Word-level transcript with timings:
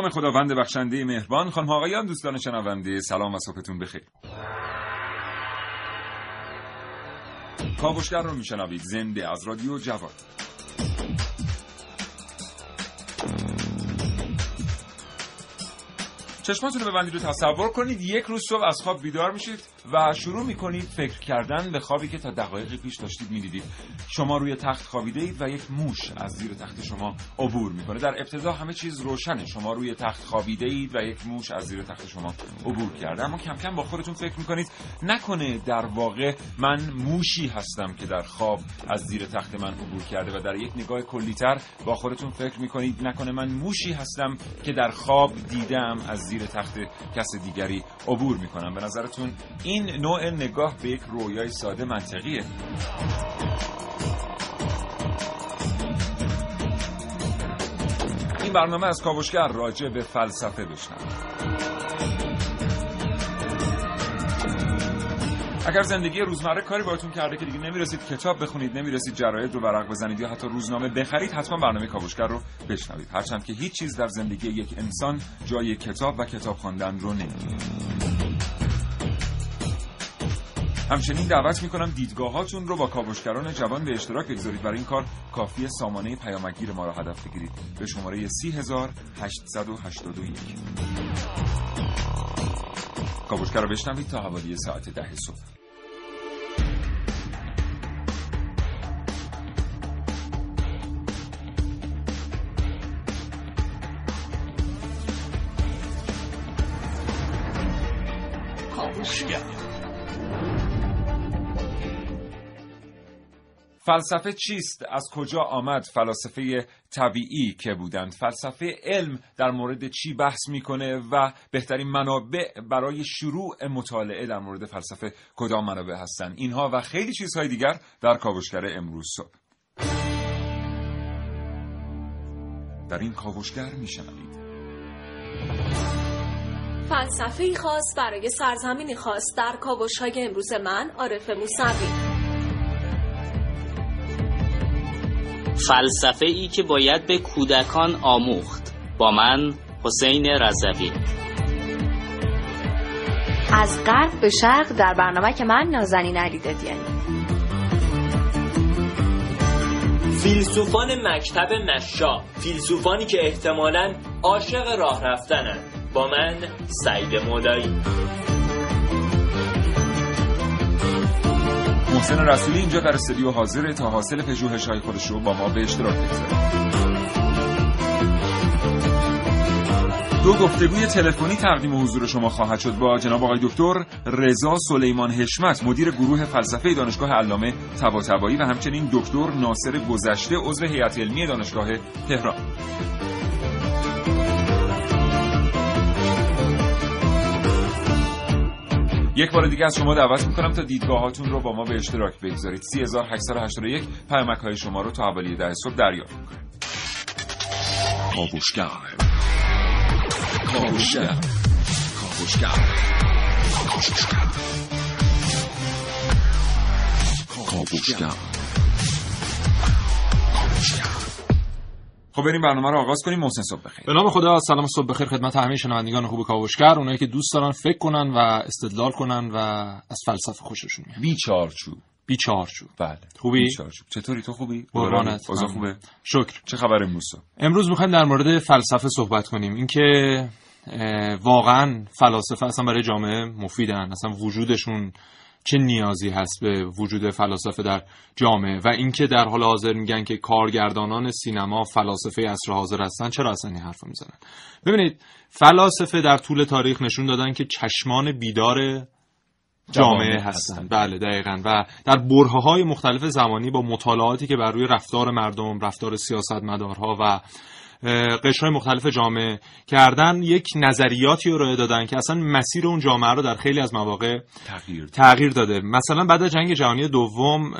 نام 0.00 0.08
خداوند 0.08 0.52
بخشنده 0.52 1.04
مهربان 1.04 1.50
خانم 1.50 1.70
آقایان 1.70 2.06
دوستان 2.06 2.38
شنونده 2.38 3.00
سلام 3.00 3.34
و 3.34 3.38
صبحتون 3.38 3.78
بخیر. 3.78 4.02
کاوشگر 7.80 8.22
رو 8.22 8.34
میشنوید 8.34 8.80
زنده 8.84 9.30
از 9.30 9.48
رادیو 9.48 9.78
جواد 9.78 10.14
چشماتون 16.48 16.82
رو 16.82 16.90
ببندید 16.90 17.14
و 17.14 17.18
تصور 17.18 17.68
کنید. 17.68 18.00
یک 18.00 18.24
روز 18.24 18.42
صبح 18.48 18.64
از 18.64 18.80
خواب 18.84 19.02
بیدار 19.02 19.32
میشید 19.32 19.60
و 19.92 20.12
شروع 20.12 20.46
می‌کنید 20.46 20.82
فکر 20.82 21.18
کردن 21.18 21.72
به 21.72 21.80
خوابی 21.80 22.08
که 22.08 22.18
تا 22.18 22.30
دقایق 22.30 22.76
پیش 22.76 22.96
داشتید 22.96 23.30
می‌دیدید. 23.30 23.62
شما 24.08 24.36
روی 24.36 24.54
تخت 24.54 24.86
خوابیده 24.86 25.20
اید 25.20 25.42
و 25.42 25.48
یک 25.48 25.70
موش 25.70 26.12
از 26.16 26.32
زیر 26.32 26.54
تخت 26.54 26.84
شما 26.84 27.16
عبور 27.38 27.72
می‌کنه. 27.72 27.98
در 27.98 28.14
ابتدا 28.18 28.52
همه 28.52 28.74
چیز 28.74 29.00
روشنه. 29.00 29.46
شما 29.46 29.72
روی 29.72 29.94
تخت 29.94 30.24
خوابیده 30.24 30.66
اید 30.66 30.96
و 30.96 30.98
یک 30.98 31.26
موش 31.26 31.50
از 31.50 31.64
زیر 31.64 31.82
تخت 31.82 32.08
شما 32.08 32.34
عبور 32.66 32.92
کرده. 32.92 33.24
اما 33.24 33.38
کم 33.38 33.56
کم 33.56 33.76
با 33.76 33.82
خودتون 33.82 34.14
فکر 34.14 34.38
می‌کنید. 34.38 34.70
نکنه 35.02 35.58
در 35.58 35.86
واقع 35.86 36.34
من 36.58 36.90
موشی 36.90 37.46
هستم 37.46 37.94
که 37.94 38.06
در 38.06 38.22
خواب 38.22 38.60
از 38.88 39.00
زیر 39.00 39.26
تخت 39.26 39.54
من 39.54 39.74
عبور 39.74 40.02
کرده 40.02 40.36
و 40.36 40.40
در 40.40 40.54
یک 40.54 40.72
نگاه 40.76 41.02
کلیتر 41.02 41.60
با 41.84 41.94
خودتون 41.94 42.30
فکر 42.30 42.60
می‌کنید. 42.60 43.06
نکنه 43.06 43.32
من 43.32 43.48
موشی 43.48 43.92
هستم 43.92 44.36
که 44.64 44.72
در 44.72 44.90
خواب 44.90 45.32
دیدم 45.48 45.96
از 46.08 46.18
زیر 46.18 46.37
تخت 46.46 46.78
کس 47.16 47.26
دیگری 47.44 47.84
عبور 48.08 48.36
می‌کنم. 48.36 48.74
به 48.74 48.80
نظرتون 48.84 49.32
این 49.64 49.90
نوع 49.90 50.30
نگاه 50.30 50.76
به 50.82 50.88
یک 50.88 51.00
رویای 51.10 51.48
ساده 51.48 51.84
منطقیه؟ 51.84 52.44
این 58.44 58.52
برنامه 58.52 58.86
از 58.86 59.02
کاوشگر 59.02 59.48
راجع 59.48 59.88
به 59.88 60.00
فلسفه 60.00 60.64
بشنم 60.64 61.77
اگر 65.68 65.82
زندگی 65.82 66.20
روزمره 66.20 66.62
کاری 66.62 66.82
باهاتون 66.82 67.10
کرده 67.10 67.36
که 67.36 67.44
دیگه 67.44 67.58
نمی‌رسید 67.58 68.06
کتاب 68.06 68.42
بخونید 68.42 68.78
نمی‌رسید 68.78 69.14
جراید 69.14 69.54
رو 69.54 69.60
ورق 69.60 69.88
بزنید 69.88 70.20
یا 70.20 70.28
حتی 70.28 70.48
روزنامه 70.48 70.88
بخرید 70.88 71.32
حتما 71.32 71.56
برنامه 71.56 71.86
کاوشگر 71.86 72.26
رو 72.26 72.40
بشنوید. 72.68 73.08
هرچند 73.12 73.44
که 73.44 73.52
هیچ 73.52 73.72
چیز 73.72 73.96
در 73.96 74.08
زندگی 74.08 74.48
یک 74.48 74.74
انسان 74.78 75.20
جای 75.46 75.76
کتاب 75.76 76.18
و 76.18 76.24
کتاب 76.24 76.56
خواندن 76.56 76.98
رو 76.98 77.12
نمی‌گیره 77.12 77.56
همچنین 80.90 81.26
دعوت 81.26 81.62
می‌کنم 81.62 81.90
دیدگاهاتون 81.90 82.66
رو 82.66 82.76
با 82.76 82.86
کاوشگران 82.86 83.52
جوان 83.52 83.84
به 83.84 83.94
اشتراک 83.94 84.26
بگذارید. 84.26 84.62
برای 84.62 84.76
این 84.76 84.86
کار 84.86 85.04
کافی 85.32 85.68
سامانه 85.68 86.16
پیامگیر 86.16 86.72
ما 86.72 86.86
را 86.86 86.92
هدف 86.92 87.26
بگیرید. 87.26 87.50
به 87.78 87.86
شماره 87.86 88.28
30881 88.28 90.38
کاوشگر 93.28 93.60
رو 93.60 93.68
بشنوید 93.68 94.08
تا 94.08 94.18
حوالی 94.18 94.56
ساعت 94.56 94.88
ده 94.88 95.14
صبح. 95.14 95.57
کاوشگر 109.18 109.68
فلسفه 113.78 114.32
چیست؟ 114.32 114.84
از 114.90 115.04
کجا 115.14 115.40
آمد؟ 115.40 115.82
فلاسفه 115.82 116.66
طبیعی 116.90 117.54
که 117.60 117.74
بودند 117.74 118.12
فلسفه 118.12 118.76
علم 118.82 119.18
در 119.36 119.50
مورد 119.50 119.88
چی 119.88 120.14
بحث 120.14 120.48
می‌کنه 120.48 120.96
و 120.96 121.32
بهترین 121.50 121.86
منابع 121.86 122.60
برای 122.70 123.04
شروع 123.04 123.66
مطالعه 123.66 124.26
در 124.26 124.38
مورد 124.38 124.64
فلسفه 124.64 125.12
کدام 125.36 125.64
منابع 125.64 125.94
هستند 125.94 126.34
اینها 126.36 126.70
و 126.72 126.80
خیلی 126.80 127.12
چیزهای 127.12 127.48
دیگر 127.48 127.80
در 128.00 128.14
کاوشگر 128.14 128.66
امروز 128.66 129.06
صبح 129.16 129.34
در 132.88 132.98
این 132.98 133.12
کاوشگر 133.12 133.72
میشنوید 133.72 134.38
فلسفه 136.88 137.54
خاص 137.54 137.94
برای 137.96 138.28
سرزمینی 138.28 138.94
خاص 138.94 139.24
در 139.36 139.56
کاوش 139.60 139.98
های 139.98 140.12
امروز 140.16 140.52
من 140.52 140.90
عارف 140.98 141.30
موسوی. 141.30 141.88
فلسفه 145.68 146.26
ای 146.26 146.48
که 146.48 146.62
باید 146.62 147.06
به 147.06 147.18
کودکان 147.18 147.94
آموخت. 148.02 148.74
با 148.98 149.10
من 149.10 149.54
حسین 149.84 150.26
رضوی. 150.26 150.92
از 153.52 153.84
غرب 153.84 154.20
به 154.20 154.30
شرق 154.30 154.76
در 154.78 154.94
برنامه 154.94 155.32
که 155.32 155.44
من 155.44 155.68
نازنین 155.70 156.16
علی 156.16 156.38
دادیانی. 156.38 156.98
فیلسوفان 160.22 160.88
مکتب 161.08 161.52
مشا 161.52 162.18
فیلسوفانی 162.18 163.06
که 163.06 163.18
احتمالاً 163.26 163.94
عاشق 164.22 164.78
راه 164.78 165.04
رفتنن. 165.04 165.77
با 165.94 166.08
من 166.08 166.36
سعید 166.84 167.16
مولایی. 167.28 167.74
محسن 171.94 172.18
رسولی 172.18 172.58
اینجا 172.58 172.80
در 172.80 172.94
استودیو 172.94 173.30
حاضره 173.30 173.72
تا 173.72 173.90
حاصل 173.90 174.22
پژوهش‌های 174.22 174.80
خودش 174.80 175.06
رو 175.06 175.20
با 175.20 175.32
ما 175.32 175.48
به 175.48 175.62
اشتراک 175.62 175.94
بگذاره. 175.94 176.58
دو 180.24 180.34
گفتگوی 180.34 180.86
تلفنی 180.86 181.36
تقدیم 181.36 181.82
حضور 181.82 182.06
شما 182.06 182.28
خواهد 182.28 182.58
شد 182.58 182.78
با 182.78 182.98
جناب 182.98 183.24
آقای 183.24 183.38
دکتر 183.42 183.74
رضا 184.06 184.56
سلیمان 184.68 185.10
حشمت 185.10 185.64
مدیر 185.64 185.90
گروه 185.90 186.24
فلسفه 186.24 186.74
دانشگاه 186.74 187.10
علامه 187.10 187.52
طباطبایی 187.80 188.36
و 188.36 188.44
همچنین 188.44 188.88
دکتر 188.92 189.30
ناصر 189.30 189.78
گذشته 189.78 190.36
عضو 190.36 190.66
هیئت 190.66 190.98
علمی 190.98 191.26
دانشگاه 191.26 191.68
تهران. 192.08 192.34
یک 199.18 199.32
بار 199.32 199.46
دیگه 199.46 199.64
از 199.64 199.76
شما 199.76 199.94
دعوت 199.94 200.26
می‌کنم 200.26 200.52
تا 200.52 200.62
دیدگاهاتون 200.62 201.30
رو 201.30 201.40
با 201.40 201.52
ما 201.52 201.64
به 201.64 201.74
اشتراک 201.74 202.20
بگذارید. 202.20 202.62
3881 202.62 203.84
پیامک 204.08 204.38
های 204.38 204.56
شما 204.56 204.82
رو 204.82 204.90
تا 204.90 205.02
حوالی 205.04 205.36
ده 205.36 205.52
صبح 205.54 205.74
دریافت 205.74 206.16
می‌کنیم. 206.16 206.48
خب 222.18 222.24
بریم 222.24 222.40
برنامه 222.40 222.70
رو 222.70 222.78
آغاز 222.78 222.98
کنیم 223.04 223.18
محسن 223.18 223.42
صبح 223.42 223.62
بخیر. 223.62 223.84
به 223.86 223.92
نام 223.92 224.10
خدا 224.10 224.38
سلام 224.40 224.66
صبح 224.66 224.86
بخیر 224.86 225.06
خدمت 225.06 225.36
همه 225.36 225.56
شنوندگان 225.56 226.06
خوب 226.06 226.26
کاوشگر. 226.26 226.78
اونایی 226.78 226.98
که 226.98 227.06
دوست 227.06 227.34
دارن 227.34 227.50
فکر 227.50 227.78
کنن 227.78 228.10
و 228.10 228.16
استدلال 228.18 228.90
کنن 228.90 229.30
و 229.30 229.36
از 229.90 229.98
فلسفه 230.06 230.44
خوششون 230.44 230.84
میاد. 230.88 231.00
بی 232.06 232.16
چارچوب 232.16 232.68
بله 232.78 232.98
خوبی؟ 233.18 233.44
بی 233.44 233.50
چارچوب. 233.50 233.86
چطوری؟ 233.90 234.22
تو 234.22 234.32
خوبی؟ 234.32 234.66
قربانت. 234.72 235.20
خوبه؟ 235.26 235.76
شکر. 236.04 236.40
چه 236.44 236.56
خبر 236.56 236.82
امروز؟ 236.82 237.04
امروز 237.38 237.68
می‌خوایم 237.68 237.92
در 237.92 238.04
مورد 238.04 238.38
فلسفه 238.38 238.88
صحبت 238.88 239.28
کنیم. 239.28 239.54
اینکه 239.54 240.28
واقعا 241.22 241.84
فلاسفه 241.98 242.46
اصلا 242.46 242.64
برای 242.64 242.82
جامعه 242.82 243.24
مفیدن 243.24 243.92
اصلا 243.92 244.10
وجودشون 244.10 244.92
چه 245.50 245.58
نیازی 245.58 246.10
هست 246.10 246.38
به 246.40 246.64
وجود 246.64 247.10
فلاسفه 247.10 247.62
در 247.62 247.82
جامعه؟ 248.16 248.60
و 248.64 248.68
اینکه 248.68 249.06
در 249.06 249.24
حال 249.24 249.42
حاضر 249.42 249.72
میگن 249.72 250.04
که 250.04 250.16
کارگردانان 250.16 251.10
سینما 251.10 251.64
فلاسفه 251.64 252.22
عصر 252.22 252.52
حاضر 252.52 252.82
هستن 252.82 253.10
چرا 253.10 253.30
اصلا 253.30 253.50
این 253.50 253.60
حرف 253.60 253.84
می‌زنن؟ 253.84 254.18
ببینید 254.66 255.02
فلاسفه 255.28 256.00
در 256.00 256.18
طول 256.18 256.44
تاریخ 256.44 256.82
نشون 256.82 257.06
دادن 257.06 257.32
که 257.32 257.44
چشمان 257.44 258.12
بیدار 258.12 258.86
جامعه 259.70 260.20
هستند 260.20 260.70
بله 260.70 260.98
دقیقا. 260.98 261.42
و 261.44 261.64
در 261.84 261.96
برهه 261.96 262.42
های 262.42 262.62
مختلف 262.62 263.04
زمانی 263.04 263.50
با 263.50 263.62
مطالعاتی 263.62 264.26
که 264.26 264.36
بر 264.36 264.52
روی 264.52 264.66
رفتار 264.66 265.10
مردم 265.10 265.60
رفتار 265.60 265.96
سیاستمدارها 265.96 266.96
و 267.00 267.20
قشرهای 268.24 268.54
مختلف 268.54 268.86
جامعه 268.86 269.40
کردن 269.66 270.22
یک 270.22 270.46
نظریاتی 270.56 271.30
رو 271.30 271.34
ارائه 271.34 271.56
دادن 271.56 271.86
که 271.86 271.96
اصلا 271.96 272.16
مسیر 272.16 272.66
اون 272.66 272.80
جامعه 272.80 273.10
رو 273.10 273.22
در 273.22 273.34
خیلی 273.34 273.60
از 273.60 273.74
مواقع 273.74 274.18
تغییر 274.46 274.86
تغییر 274.86 275.32
داده. 275.32 275.60
مثلا 275.60 276.04
بعد 276.04 276.22
از 276.22 276.30
جنگ 276.30 276.54
جهانی 276.54 276.88
دوم 276.88 277.52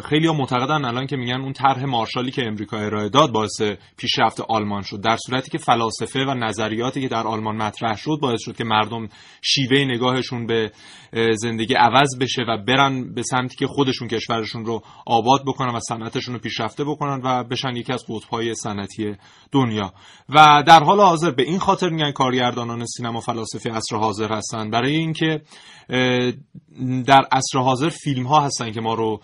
خیلی 0.00 0.26
ها 0.26 0.32
معتقدن 0.32 0.84
الان 0.84 1.06
که 1.06 1.16
میگن 1.16 1.40
اون 1.40 1.52
طرح 1.52 1.84
مارشالی 1.84 2.30
که 2.30 2.46
امریکا 2.46 2.78
ارائه 2.78 3.08
داد 3.08 3.32
باعث 3.32 3.62
پیشرفت 3.96 4.40
آلمان 4.40 4.82
شد 4.82 5.00
در 5.00 5.16
صورتی 5.16 5.50
که 5.50 5.58
فلاسفه 5.58 6.24
و 6.24 6.34
نظریاتی 6.34 7.00
که 7.00 7.08
در 7.08 7.26
آلمان 7.26 7.56
مطرح 7.56 7.96
شد 7.96 8.18
باعث 8.22 8.40
شد 8.42 8.56
که 8.56 8.64
مردم 8.64 9.08
شیوه 9.42 9.78
نگاهشون 9.78 10.46
به 10.46 10.72
زندگی 11.36 11.74
عوض 11.74 12.18
بشه 12.20 12.42
و 12.48 12.56
برن 12.66 13.14
به 13.14 13.22
سمتی 13.22 13.56
که 13.56 13.66
خودشون 13.66 14.08
کشورشون 14.08 14.64
رو 14.64 14.82
آباد 15.06 15.40
بکنن 15.46 15.74
و 15.74 15.80
صنعتشون 15.80 16.34
رو 16.34 16.40
پیشرفته 16.40 16.84
بکنن 16.84 17.20
و 17.24 17.44
بشن 17.44 17.76
یکی 17.76 17.92
از 17.92 18.04
قطب‌های 18.08 18.54
صنعتی 18.54 19.16
دنیا. 19.52 19.92
و 20.28 20.62
در 20.66 20.82
حال 20.82 21.00
حاضر 21.00 21.30
به 21.30 21.42
این 21.42 21.58
خاطر 21.58 21.88
میگن 21.88 22.10
کارگردانان 22.10 22.84
سینما 22.86 23.20
فلاسفه 23.20 23.70
عصر 23.70 23.96
حاضر 23.96 24.32
هستن. 24.32 24.70
برای 24.70 24.96
اینکه 24.96 25.42
در 27.06 27.22
عصر 27.32 27.58
حاضر 27.58 27.88
فیلم 27.88 28.26
ها 28.26 28.40
هستن 28.40 28.72
که 28.72 28.80
ما 28.80 28.94
رو 28.94 29.20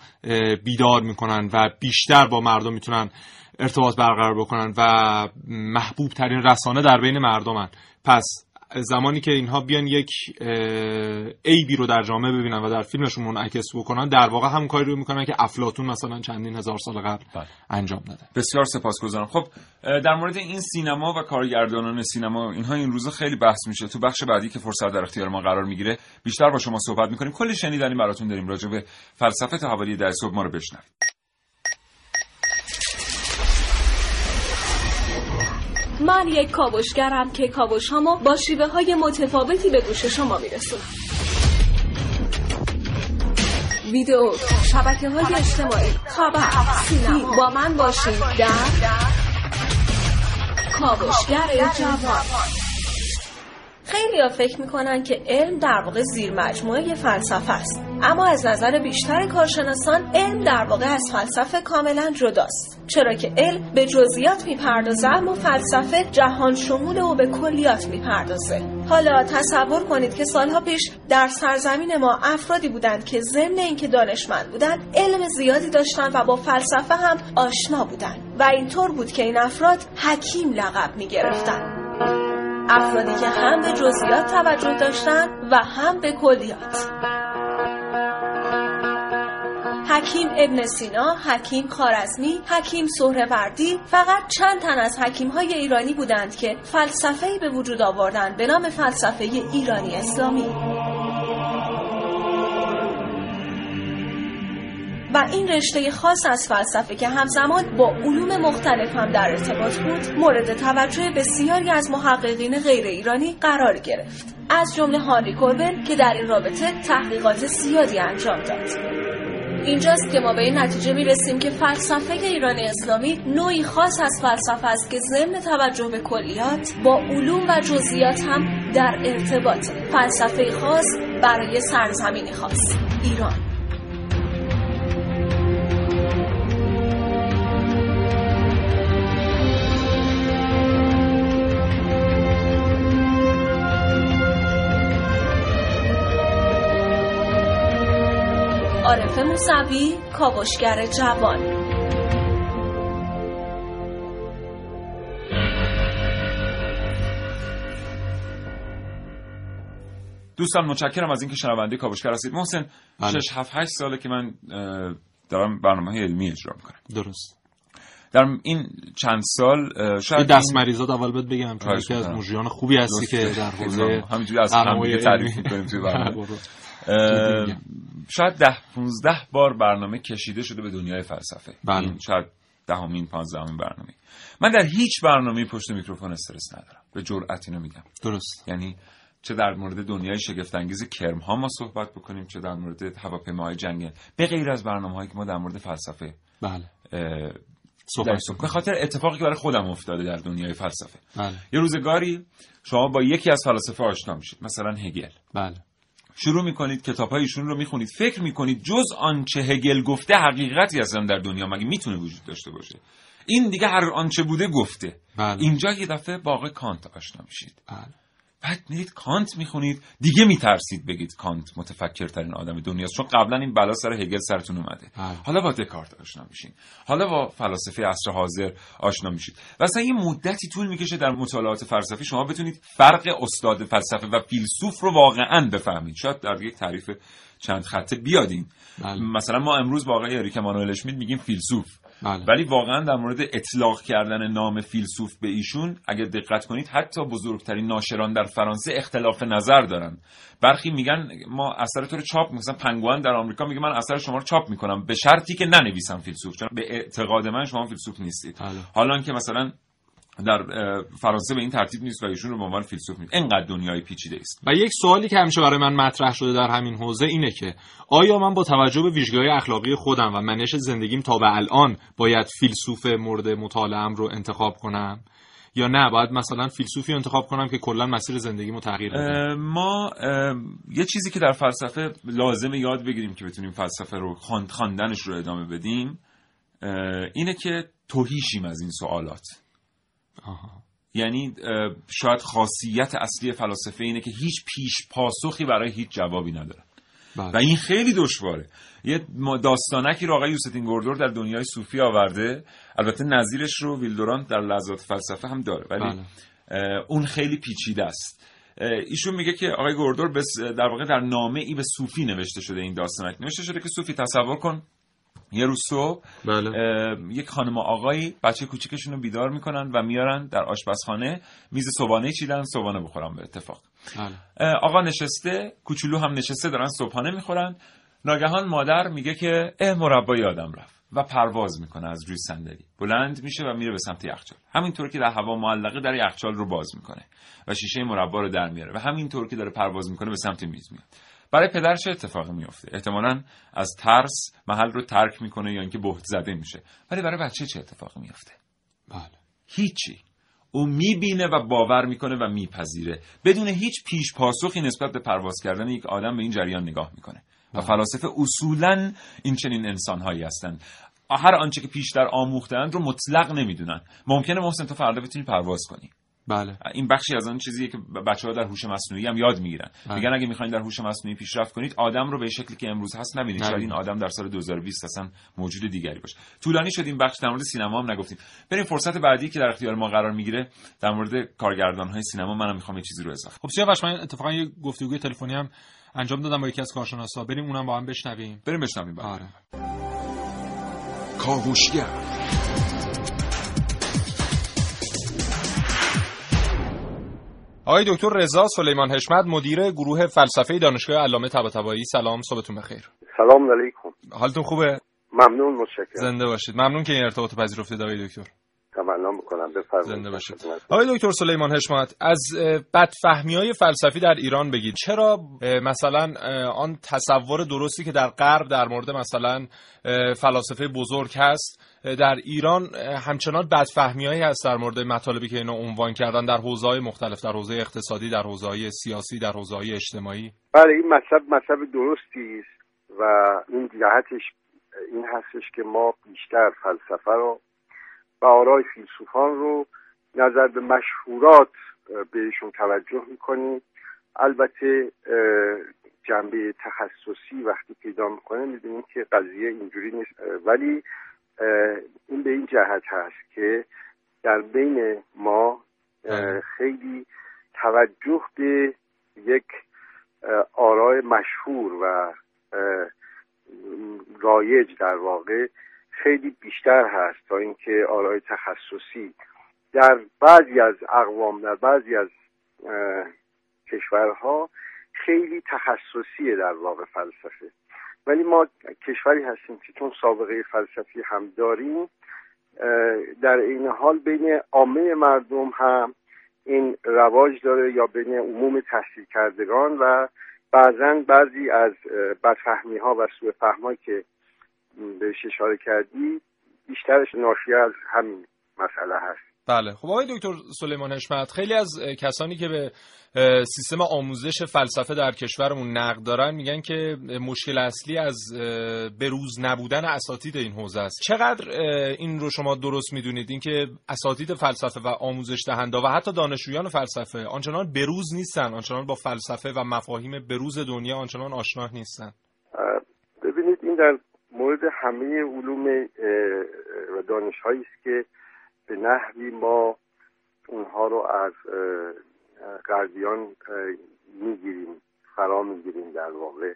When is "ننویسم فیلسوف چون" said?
255.45-256.49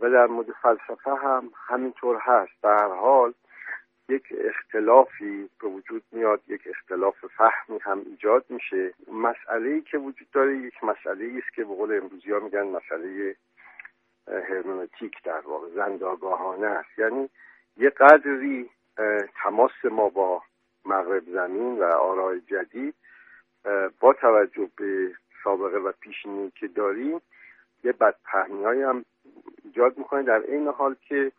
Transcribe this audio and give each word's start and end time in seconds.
و 0.00 0.10
در 0.10 0.26
مورد 0.26 0.50
فلسفه 0.50 1.14
هم 1.14 1.50
همینطور 1.66 2.18
هست. 2.20 2.52
در 2.62 2.76
هر 2.76 2.94
حال 2.94 3.34
یک 4.08 4.22
اختلافی 4.38 5.50
به 5.60 5.68
وجود 5.68 6.02
میاد 6.12 6.40
یک 6.48 6.62
اختلاف 6.66 7.26
فهمی 7.26 7.78
هم 7.82 8.02
ایجاد 8.06 8.44
میشه. 8.48 8.94
مسئله 9.12 9.70
ای 9.70 9.80
که 9.80 9.98
وجود 9.98 10.30
داره 10.32 10.56
یک 10.56 10.84
مسئله 10.84 11.38
است 11.38 11.54
که 11.54 11.64
به 11.64 11.74
قول 11.74 11.96
امروزی 11.96 12.32
ها 12.32 12.38
میگن 12.38 12.62
مسئله 12.62 13.36
هرمنوتیک 14.26 15.22
در 15.22 15.40
واقع 15.40 15.68
زنداگاهانه 15.74 16.66
است. 16.66 16.98
یعنی 16.98 17.30
یه 17.76 17.90
قدری 17.90 18.70
تماس 19.42 19.84
ما 19.84 20.08
با 20.08 20.42
مغرب 20.86 21.22
زمین 21.32 21.78
و 21.78 21.82
آرای 21.84 22.40
جدید 22.40 22.94
با 24.00 24.12
توجه 24.12 24.68
به 24.76 25.12
سابقه 25.44 25.78
و 25.78 25.92
پیشینی 26.00 26.50
که 26.50 26.68
داریم 26.68 27.20
یه 27.84 27.92
بدپهنی 27.92 28.64
هم 28.64 29.04
ایجاد 29.64 29.98
می‌کنه 29.98 30.22
در 30.22 30.40
این 30.40 30.68
حال 30.68 30.96
که 31.08 31.32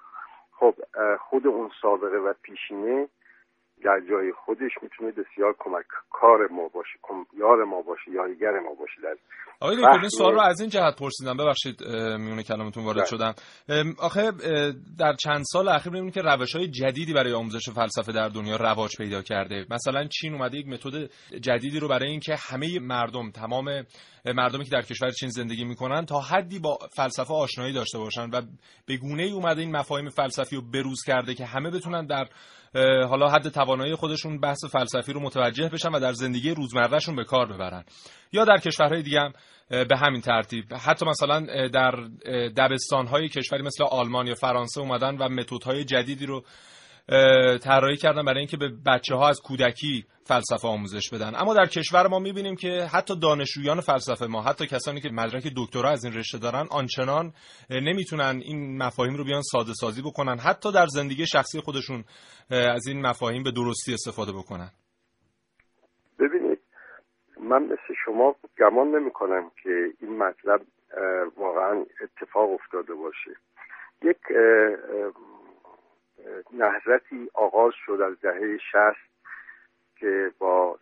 خب 0.52 0.76
خود 1.20 1.48
اون 1.48 1.72
سابقه 1.82 2.18
و 2.18 2.34
پیشینه 2.42 3.08
در 3.84 4.00
جای 4.10 4.32
خودش 4.46 4.72
می‌تونه 4.82 5.12
بسیار 5.12 5.56
کمک 5.60 5.86
کار 6.12 6.48
ما 6.52 6.68
باشه 6.68 7.00
یار 7.38 7.64
ما 7.64 7.82
باشه 7.82 8.12
یاریگر 8.12 8.52
ما 8.52 8.74
باشه. 8.80 9.02
در 9.04 9.16
آقای 9.60 9.76
دکتر 9.76 10.00
این 10.00 10.10
سوال 10.10 10.34
رو 10.34 10.42
از 10.42 10.62
این 10.62 10.70
جهت 10.70 11.00
پرسیدم. 11.00 11.38
ببخشید 11.38 11.84
میونه 12.20 12.44
کلامتون 12.44 12.84
وارد 12.86 12.98
بله. 12.98 13.06
شدم. 13.06 13.34
آخه 14.00 14.32
در 15.00 15.14
چند 15.14 15.44
سال 15.44 15.68
اخیر 15.68 15.92
می‌بینیم 15.92 16.12
که 16.12 16.22
روش 16.22 16.56
های 16.56 16.68
جدیدی 16.68 17.14
برای 17.14 17.34
آموزش 17.34 17.70
فلسفه 17.70 18.12
در 18.12 18.30
دنیا 18.30 18.56
رواج 18.56 18.98
پیدا 18.98 19.22
کرده. 19.22 19.66
مثلا 19.70 20.08
چین 20.08 20.34
اومده 20.34 20.58
یک 20.58 20.68
متد 20.68 21.10
جدیدی 21.42 21.80
رو 21.80 21.88
برای 21.88 22.10
اینکه 22.10 22.36
همه 22.50 22.80
مردم 22.80 23.32
تمام 23.32 23.86
مردمی 24.26 24.64
که 24.64 24.72
در 24.72 24.82
کشور 24.82 25.12
چین 25.12 25.30
زندگی 25.30 25.66
می‌کنن 25.66 26.06
تا 26.06 26.20
حدی 26.20 26.60
با 26.60 26.78
فلسفه 26.96 27.34
آشنایی 27.34 27.74
داشته 27.74 27.98
باشن. 27.98 28.30
و 28.30 28.42
به 28.88 28.98
گونه 28.98 29.24
ای 29.24 29.32
اومده 29.32 29.62
این 29.62 29.76
مفاهیم 29.76 30.10
فلسفی 30.10 30.56
رو 30.56 30.62
بروز 30.62 31.02
کرده 31.08 31.34
که 31.34 31.46
همه 31.46 31.70
بتونن 31.72 32.06
در 32.06 32.28
حالا 33.10 33.30
حد 33.30 33.50
توانایی 33.50 33.96
خودشون 33.96 34.40
بحث 34.40 34.66
فلسفی 34.72 35.14
رو 35.14 35.20
متوجه 35.20 35.70
بشن 35.70 35.90
و 35.90 36.00
در 36.00 36.14
زندگی 36.14 36.52
روزمرهشون 36.52 37.16
به 37.16 37.24
کار 37.24 37.54
ببرن. 37.54 37.84
یا 38.32 38.46
در 38.46 38.58
کشورهای 38.58 39.04
دیگه 39.04 39.20
هم 39.20 39.34
به 39.70 39.98
همین 39.98 40.22
ترتیب. 40.22 40.74
حتی 40.74 41.06
مثلا 41.06 41.68
در 41.68 41.92
دبستانهای 42.58 43.30
کشوری 43.30 43.64
مثل 43.64 43.84
آلمان 43.84 44.28
یا 44.28 44.36
فرانسه 44.36 44.82
اومدن 44.82 45.18
و 45.18 45.30
متدهای 45.30 45.84
جدیدی 45.84 46.26
رو 46.26 46.44
طراحی 47.64 47.98
کردن 47.98 48.26
برای 48.26 48.40
اینکه 48.40 48.58
به 48.58 48.70
بچه 48.86 49.16
ها 49.16 49.30
از 49.30 49.42
کودکی 49.42 50.06
فلسفه 50.24 50.68
آموزش 50.68 51.10
بدن. 51.14 51.32
اما 51.36 51.54
در 51.54 51.66
کشور 51.66 52.08
ما 52.08 52.20
می‌بینیم 52.20 52.56
که 52.56 52.88
حتی 52.94 53.20
دانشجویان 53.20 53.80
فلسفه 53.82 54.26
ما 54.26 54.42
حتی 54.42 54.68
کسانی 54.68 55.02
که 55.02 55.10
مدرک 55.10 55.44
دکترا 55.58 55.90
از 55.90 56.06
این 56.06 56.14
رشته 56.14 56.38
دارن 56.38 56.68
آنچنان 56.72 57.34
نمی‌تونن 57.70 58.42
این 58.44 58.78
مفاهیم 58.78 59.16
رو 59.16 59.24
بیان 59.24 59.42
ساده 59.42 59.74
سازی 59.74 60.02
بکنن. 60.02 60.38
حتی 60.40 60.72
در 60.72 60.86
زندگی 60.86 61.28
شخصی 61.28 61.60
خودشون 61.60 62.04
از 62.50 62.88
این 62.88 63.02
مفاهیم 63.02 63.44
به 63.44 63.52
درستی 63.52 63.94
استفاده 63.94 64.32
بکنن. 64.32 64.70
ببینید 66.20 66.60
من 67.40 67.64
مثل 67.64 67.94
شما 68.06 68.36
گمان 68.60 68.88
نمی 68.88 69.12
کنم 69.12 69.52
که 69.64 69.70
این 70.02 70.18
مطلب 70.18 70.62
واقعا 71.38 71.86
اتفاق 72.02 72.50
افتاده 72.54 72.94
باشه. 72.94 73.32
یک 74.02 74.18
نهضتی 76.52 77.30
آغاز 77.34 77.74
شد 77.86 78.02
از 78.02 78.22
دهه 78.22 78.58
شست 78.58 79.10
که 79.96 80.32
با 80.40 80.80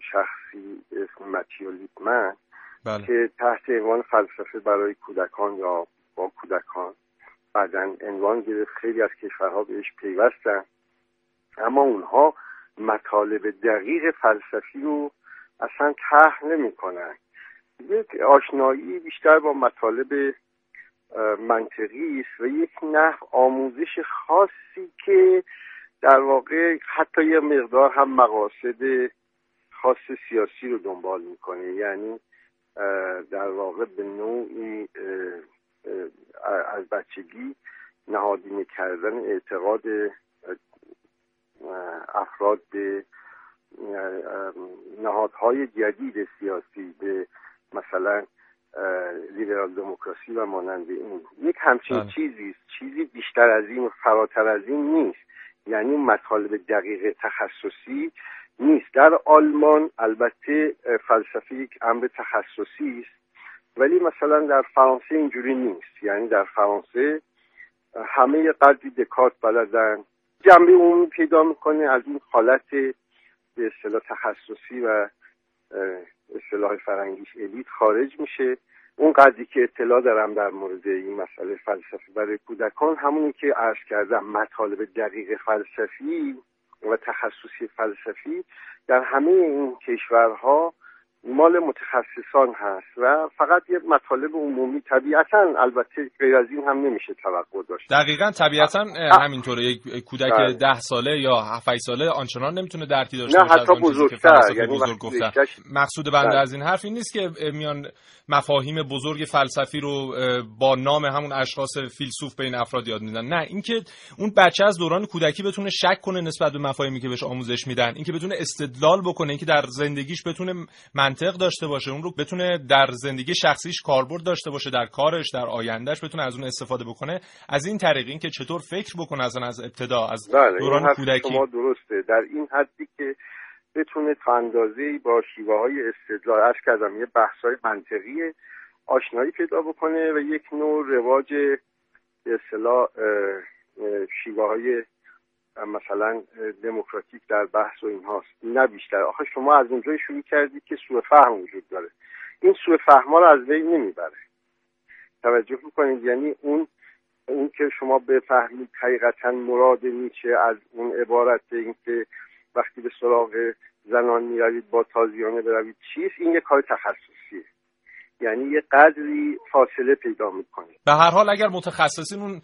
شخصی 0.00 0.84
اسم 0.92 1.28
متیو 1.30 1.70
لیپمن 1.70 2.36
بله. 2.84 3.06
که 3.06 3.30
تحت 3.38 3.68
عنوان 3.68 4.02
فلسفه 4.02 4.58
برای 4.58 4.94
کودکان 4.94 5.54
یا 5.54 5.86
با 6.14 6.32
کودکان 6.40 6.94
بعدا 7.52 7.94
عنوان 8.00 8.40
گرفت. 8.40 8.70
خیلی 8.80 9.02
از 9.02 9.10
کشورها 9.22 9.64
بهش 9.64 9.92
پیوستن. 9.98 10.64
اما 11.58 11.80
اونها 11.80 12.34
مطالب 12.78 13.50
دقیق 13.50 14.10
فلسفی 14.10 14.80
رو 14.80 15.10
اصلا 15.60 15.94
طرح 16.10 16.44
نمی‌کنن. 16.44 17.14
یک 17.80 18.20
آشنایی 18.20 18.98
بیشتر 18.98 19.38
با 19.38 19.52
مطالب 19.52 20.34
منطقی 21.38 22.20
است 22.20 22.40
و 22.40 22.46
یک 22.46 22.70
نحو 22.82 23.26
آموزش 23.32 23.98
خاصی 24.00 24.92
که 25.04 25.44
در 26.00 26.20
واقع 26.20 26.78
حتی 26.86 27.24
یه 27.24 27.40
مقدار 27.40 27.92
هم 27.92 28.14
مقاصد 28.14 29.10
خاص 29.72 29.98
سیاسی 30.28 30.68
رو 30.68 30.78
دنبال 30.78 31.22
می‌کنه. 31.22 31.64
یعنی 31.64 32.20
در 33.30 33.48
واقع 33.48 33.84
به 33.84 34.02
نوعی 34.02 34.88
از 36.68 36.88
بچگی 36.88 37.56
نهادینه 38.08 38.64
کردن 38.64 39.18
اعتقاد 39.18 39.82
افراد 42.14 42.60
به 42.70 43.04
نهادهای 44.98 45.66
جدید 45.66 46.28
سیاسی 46.38 46.94
به 47.00 47.26
مثلا 47.72 48.26
لیبرال 49.36 49.70
دموکراسی 49.70 50.32
و 50.32 50.46
مانند 50.46 50.90
این. 50.90 51.20
یک 51.42 51.56
همچین 51.58 52.00
بله. 52.00 52.10
چیزی 52.14 52.54
چیزی 52.78 53.04
بیشتر 53.04 53.50
از 53.50 53.64
این 53.68 53.78
و 53.78 53.88
فراتر 54.02 54.48
از 54.48 54.62
این 54.66 54.94
نیست. 54.94 55.18
یعنی 55.66 55.96
مطالب 55.96 56.66
دقیق 56.68 57.16
تخصصی 57.22 58.12
نیست. 58.58 58.94
در 58.94 59.14
آلمان 59.24 59.90
البته 59.98 60.74
فلسفه 61.08 61.54
یک 61.54 61.78
امر 61.82 62.08
تخصصی 62.16 63.04
است 63.06 63.16
ولی 63.76 64.00
مثلا 64.00 64.40
در 64.40 64.62
فرانسه 64.62 65.14
اینجوری 65.14 65.54
نیست. 65.54 66.02
یعنی 66.02 66.28
در 66.28 66.44
فرانسه 66.44 67.22
همه 68.06 68.52
قدری 68.52 68.90
دکارت 68.90 69.32
بلدن. 69.42 70.04
جنبه 70.40 70.72
عمومی 70.72 71.06
پیدا 71.06 71.42
می‌کنه 71.42 71.84
از 71.84 72.02
این 72.06 72.20
حالت 72.30 72.70
به 73.56 73.72
اصطلاح 73.76 74.00
تخصصی 74.08 74.80
و 74.80 75.08
اصطلاح 76.34 76.76
فرنگیش 76.76 77.36
الیت 77.36 77.68
خارج 77.68 78.20
میشه. 78.20 78.56
اون 78.96 79.12
قدری 79.12 79.46
که 79.46 79.62
اطلاع 79.62 80.00
دارم 80.00 80.34
در 80.34 80.48
مورد 80.48 80.88
این 80.88 81.14
مسئله 81.14 81.56
فلسفی 81.56 82.12
برای 82.14 82.38
کودکان 82.46 82.96
همونی 82.96 83.32
که 83.32 83.52
عرض 83.52 83.76
کردم 83.88 84.24
مطالب 84.24 84.84
دقیق 84.84 85.38
فلسفی 85.38 86.36
و 86.90 86.96
تخصصی 86.96 87.66
فلسفی 87.76 88.44
در 88.88 89.02
همه 89.02 89.30
این 89.30 89.76
کشورها 89.86 90.74
مال 91.26 91.58
متخصصان 91.58 92.54
هست 92.56 92.98
و 92.98 93.28
فقط 93.38 93.62
یه 93.70 93.78
مطالب 93.88 94.30
عمومی. 94.34 94.80
طبیعتا 94.80 95.38
البته 95.58 96.10
غیر 96.20 96.36
از 96.36 96.46
این 96.50 96.64
هم 96.68 96.86
نمیشه 96.86 97.14
توقع 97.22 97.62
داشت. 97.68 97.90
دقیقا 97.90 98.30
طبیعتا 98.30 98.84
همینطوره. 99.20 99.62
یک 99.62 100.04
کودک 100.04 100.32
بله. 100.32 100.54
ده 100.54 100.80
ساله 100.80 101.20
یا 101.20 101.36
هفت 101.36 101.76
ساله 101.76 102.10
آنچنان 102.10 102.58
نمی‌تونه 102.58 102.86
درکی 102.86 103.16
داشته 103.18 103.38
باشه 103.38 103.54
نه 103.54 103.60
حتی 103.60 103.80
بزرگتر. 103.80 104.40
یعنی 104.56 104.74
بزرگ 104.74 104.98
گفتن. 104.98 105.30
مقصود 105.72 106.12
بنده 106.12 106.28
بله. 106.28 106.38
از 106.38 106.52
این 106.52 106.62
حرف 106.62 106.84
این 106.84 106.94
نیست 106.94 107.12
که 107.12 107.30
میان 107.52 107.86
مفاهیم 108.28 108.82
بزرگ 108.82 109.24
فلسفی 109.24 109.80
رو 109.80 110.12
با 110.60 110.74
نام 110.74 111.04
همون 111.04 111.32
اشخاص 111.32 111.78
فیلسوف 111.98 112.34
به 112.34 112.44
این 112.44 112.54
افراد 112.54 112.88
یاد 112.88 113.02
میدن. 113.02 113.24
نه 113.24 113.46
اینکه 113.48 113.72
اون 114.18 114.32
بچه 114.36 114.64
از 114.64 114.78
دوران 114.78 115.06
کودکی 115.06 115.42
بتونه 115.42 115.70
شک 115.70 116.00
کنه 116.02 116.20
نسبت 116.20 116.52
به 116.52 116.58
مفاهیمی 116.58 117.00
که 117.00 117.08
بهش 117.08 117.22
آموزش 117.22 117.66
میدن. 117.66 117.92
اینکه 117.94 118.12
بتونه 118.12 118.34
استدلال 118.38 119.00
بکنه 119.00 119.28
اینکه 119.28 119.46
در 119.46 119.62
زندگیش 119.66 120.22
بتونه 120.26 120.66
منطق 121.20 121.38
داشته 121.40 121.66
باشه 121.66 121.90
اون 121.90 122.02
رو 122.02 122.10
بتونه 122.18 122.58
در 122.70 122.86
زندگی 122.90 123.34
شخصیش 123.34 123.82
کاربرد 123.86 124.24
داشته 124.26 124.50
باشه 124.50 124.70
در 124.70 124.86
کارش 124.86 125.26
در 125.34 125.46
آیندهش 125.46 126.04
بتونه 126.04 126.22
از 126.26 126.34
اون 126.34 126.44
استفاده 126.44 126.84
بکنه. 126.84 127.20
از 127.48 127.66
این 127.66 127.78
طریق 127.78 128.06
اینکه 128.08 128.30
چطور 128.30 128.60
فکر 128.70 128.94
بکنه 128.98 129.24
از 129.24 129.36
از 129.36 129.60
ابتدا 129.60 130.06
از 130.06 130.20
بله، 130.34 130.58
دوران 130.58 130.94
کودکی. 130.94 131.28
شما 131.28 131.46
درسته. 131.46 132.02
در 132.08 132.22
این 132.34 132.48
حدی 132.52 132.88
که 132.96 133.16
بتونه 133.74 134.14
تا 134.24 134.40
با 135.04 135.22
شیوه 135.34 135.58
های 135.58 135.74
استدلال 135.88 136.40
اش 136.40 136.56
کردم 136.66 137.00
یه 137.00 137.06
بحث 137.14 137.38
های 137.44 137.56
منطقی 137.64 138.32
آشنایی 138.86 139.30
پیدا 139.30 139.62
بکنه 139.62 140.12
و 140.12 140.18
یک 140.18 140.42
نوع 140.52 140.86
رواج 140.86 141.32
به 142.24 142.34
اصطلاح 142.34 142.88
شیوه 144.24 144.46
های 144.46 144.84
مثلا 145.66 146.22
دموکراتیک 146.62 147.22
در 147.28 147.46
بحث 147.46 147.82
و 147.82 147.86
اینهاست. 147.86 148.28
نه 148.42 148.66
بیشتر. 148.66 149.02
آخه 149.02 149.24
شما 149.24 149.56
از 149.56 149.66
اونجای 149.70 149.98
شروع 149.98 150.22
کردید 150.22 150.64
که 150.64 150.76
سوء 150.88 151.00
فهم 151.00 151.32
وجود 151.32 151.68
داره. 151.68 151.88
این 152.40 152.54
سوء 152.64 152.76
فهم 152.76 153.14
رو 153.14 153.24
از 153.24 153.46
بین 153.46 153.66
نمی‌بره. 153.66 154.16
توجه 155.22 155.58
می‌کنید؟ 155.64 156.04
یعنی 156.04 156.34
اون 156.40 156.68
اون 157.28 157.48
که 157.48 157.68
شما 157.68 157.98
بفهمید 157.98 158.68
حقیقتا 158.80 159.30
مراد 159.30 159.86
نیچه 159.86 160.38
از 160.38 160.56
اون 160.72 160.92
عبارت 160.92 161.52
اینکه 161.52 162.06
وقتی 162.54 162.80
به 162.80 162.90
سراغ 163.00 163.52
زنان 163.84 164.22
می‌روید 164.22 164.70
با 164.70 164.82
تازیانه 164.82 165.42
بروید 165.42 165.76
چیست؟ 165.94 166.14
این 166.18 166.32
یه 166.32 166.40
کار 166.40 166.62
تخصصیه. 166.62 167.44
یعنی 168.20 168.44
یه 168.52 168.62
قدری 168.72 169.38
فاصله 169.52 169.94
پیدا 170.02 170.30
می‌کنه. 170.30 170.66
به 170.86 170.92
هر 170.92 171.10
حال 171.10 171.30
اگر 171.30 171.48
متخصصین 171.48 172.20
اون 172.20 172.40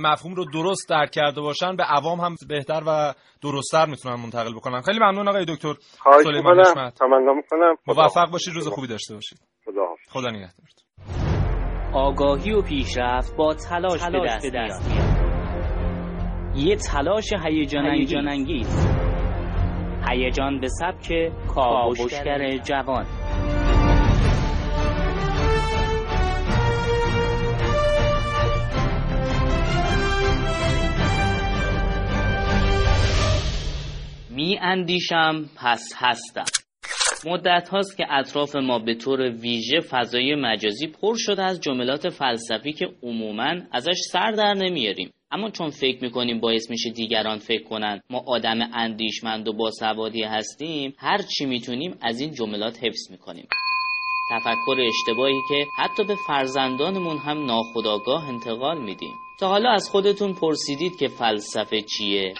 مفهوم 0.00 0.34
رو 0.34 0.44
درست 0.44 0.88
درک 0.90 1.10
کرده 1.10 1.40
باشن 1.40 1.76
به 1.76 1.82
عوام 1.84 2.20
هم 2.20 2.34
بهتر 2.48 2.82
و 2.86 3.14
درستتر 3.42 3.86
می‌تونن 3.86 4.14
منتقل 4.14 4.54
بکنن. 4.54 4.80
خیلی 4.80 4.98
ممنون 4.98 5.28
آقای 5.28 5.44
دکتر 5.48 5.74
سلیمان 6.24 6.60
حشمت. 6.60 7.02
موفق 7.86 8.30
باشید 8.32 8.54
روز 8.54 8.68
خوبی 8.68 8.86
داشته 8.86 9.14
باشید 9.14 9.38
خدا 9.64 9.94
خدا 10.08 10.30
نگهدارتون 10.30 10.88
آگاهی 11.94 12.52
و 12.52 12.62
پیشرفت 12.62 13.36
با 13.36 13.54
تلاش, 13.54 14.00
تلاش 14.00 14.42
به 14.42 14.50
دست 14.54 14.90
میاد. 14.90 15.18
یه 16.56 16.76
تلاش 16.76 17.32
هیجان 17.44 18.28
انگیز 18.28 18.86
هیجان 20.10 20.60
به 20.60 20.68
سبک 20.68 21.32
کاوشگر 21.54 22.56
جوان. 22.56 23.06
می 34.38 34.58
اندیشم 34.62 35.50
پس 35.56 35.92
هستم. 35.96 36.44
مدت 37.26 37.68
هاست 37.68 37.96
که 37.96 38.06
اطراف 38.10 38.56
ما 38.56 38.78
به 38.78 38.94
طور 38.94 39.20
ویژه 39.20 39.80
فضای 39.80 40.34
مجازی 40.34 40.86
پر 40.86 41.14
شده 41.18 41.42
از 41.42 41.60
جملات 41.60 42.08
فلسفی 42.08 42.72
که 42.72 42.88
عموما 43.02 43.54
ازش 43.72 43.96
سر 44.12 44.30
در 44.30 44.54
نمیاریم. 44.54 45.12
اما 45.30 45.50
چون 45.50 45.70
فکر 45.70 46.04
می‌کنیم 46.04 46.40
باعث 46.40 46.70
میشه 46.70 46.90
دیگران 46.90 47.38
فکر 47.38 47.62
کنن 47.62 48.00
ما 48.10 48.24
آدم 48.26 48.58
اندیشمند 48.74 49.48
و 49.48 49.52
باسوادی 49.52 50.22
هستیم 50.22 50.94
هر 50.98 51.18
چی 51.18 51.46
می‌تونیم 51.46 51.98
از 52.02 52.20
این 52.20 52.34
جملات 52.34 52.84
حفظ 52.84 53.10
می‌کنیم. 53.10 53.48
تفکر 54.30 54.80
اشتباهی 54.88 55.40
که 55.48 55.66
حتی 55.78 56.04
به 56.04 56.14
فرزندانمون 56.26 57.18
هم 57.18 57.46
ناخداگاه 57.46 58.28
انتقال 58.28 58.78
میدیم. 58.78 59.14
تا 59.40 59.48
حالا 59.48 59.70
از 59.70 59.88
خودتون 59.88 60.34
پرسیدید 60.34 60.92
که 60.98 61.08
فلسفه 61.08 61.82
چیه؟ 61.82 62.34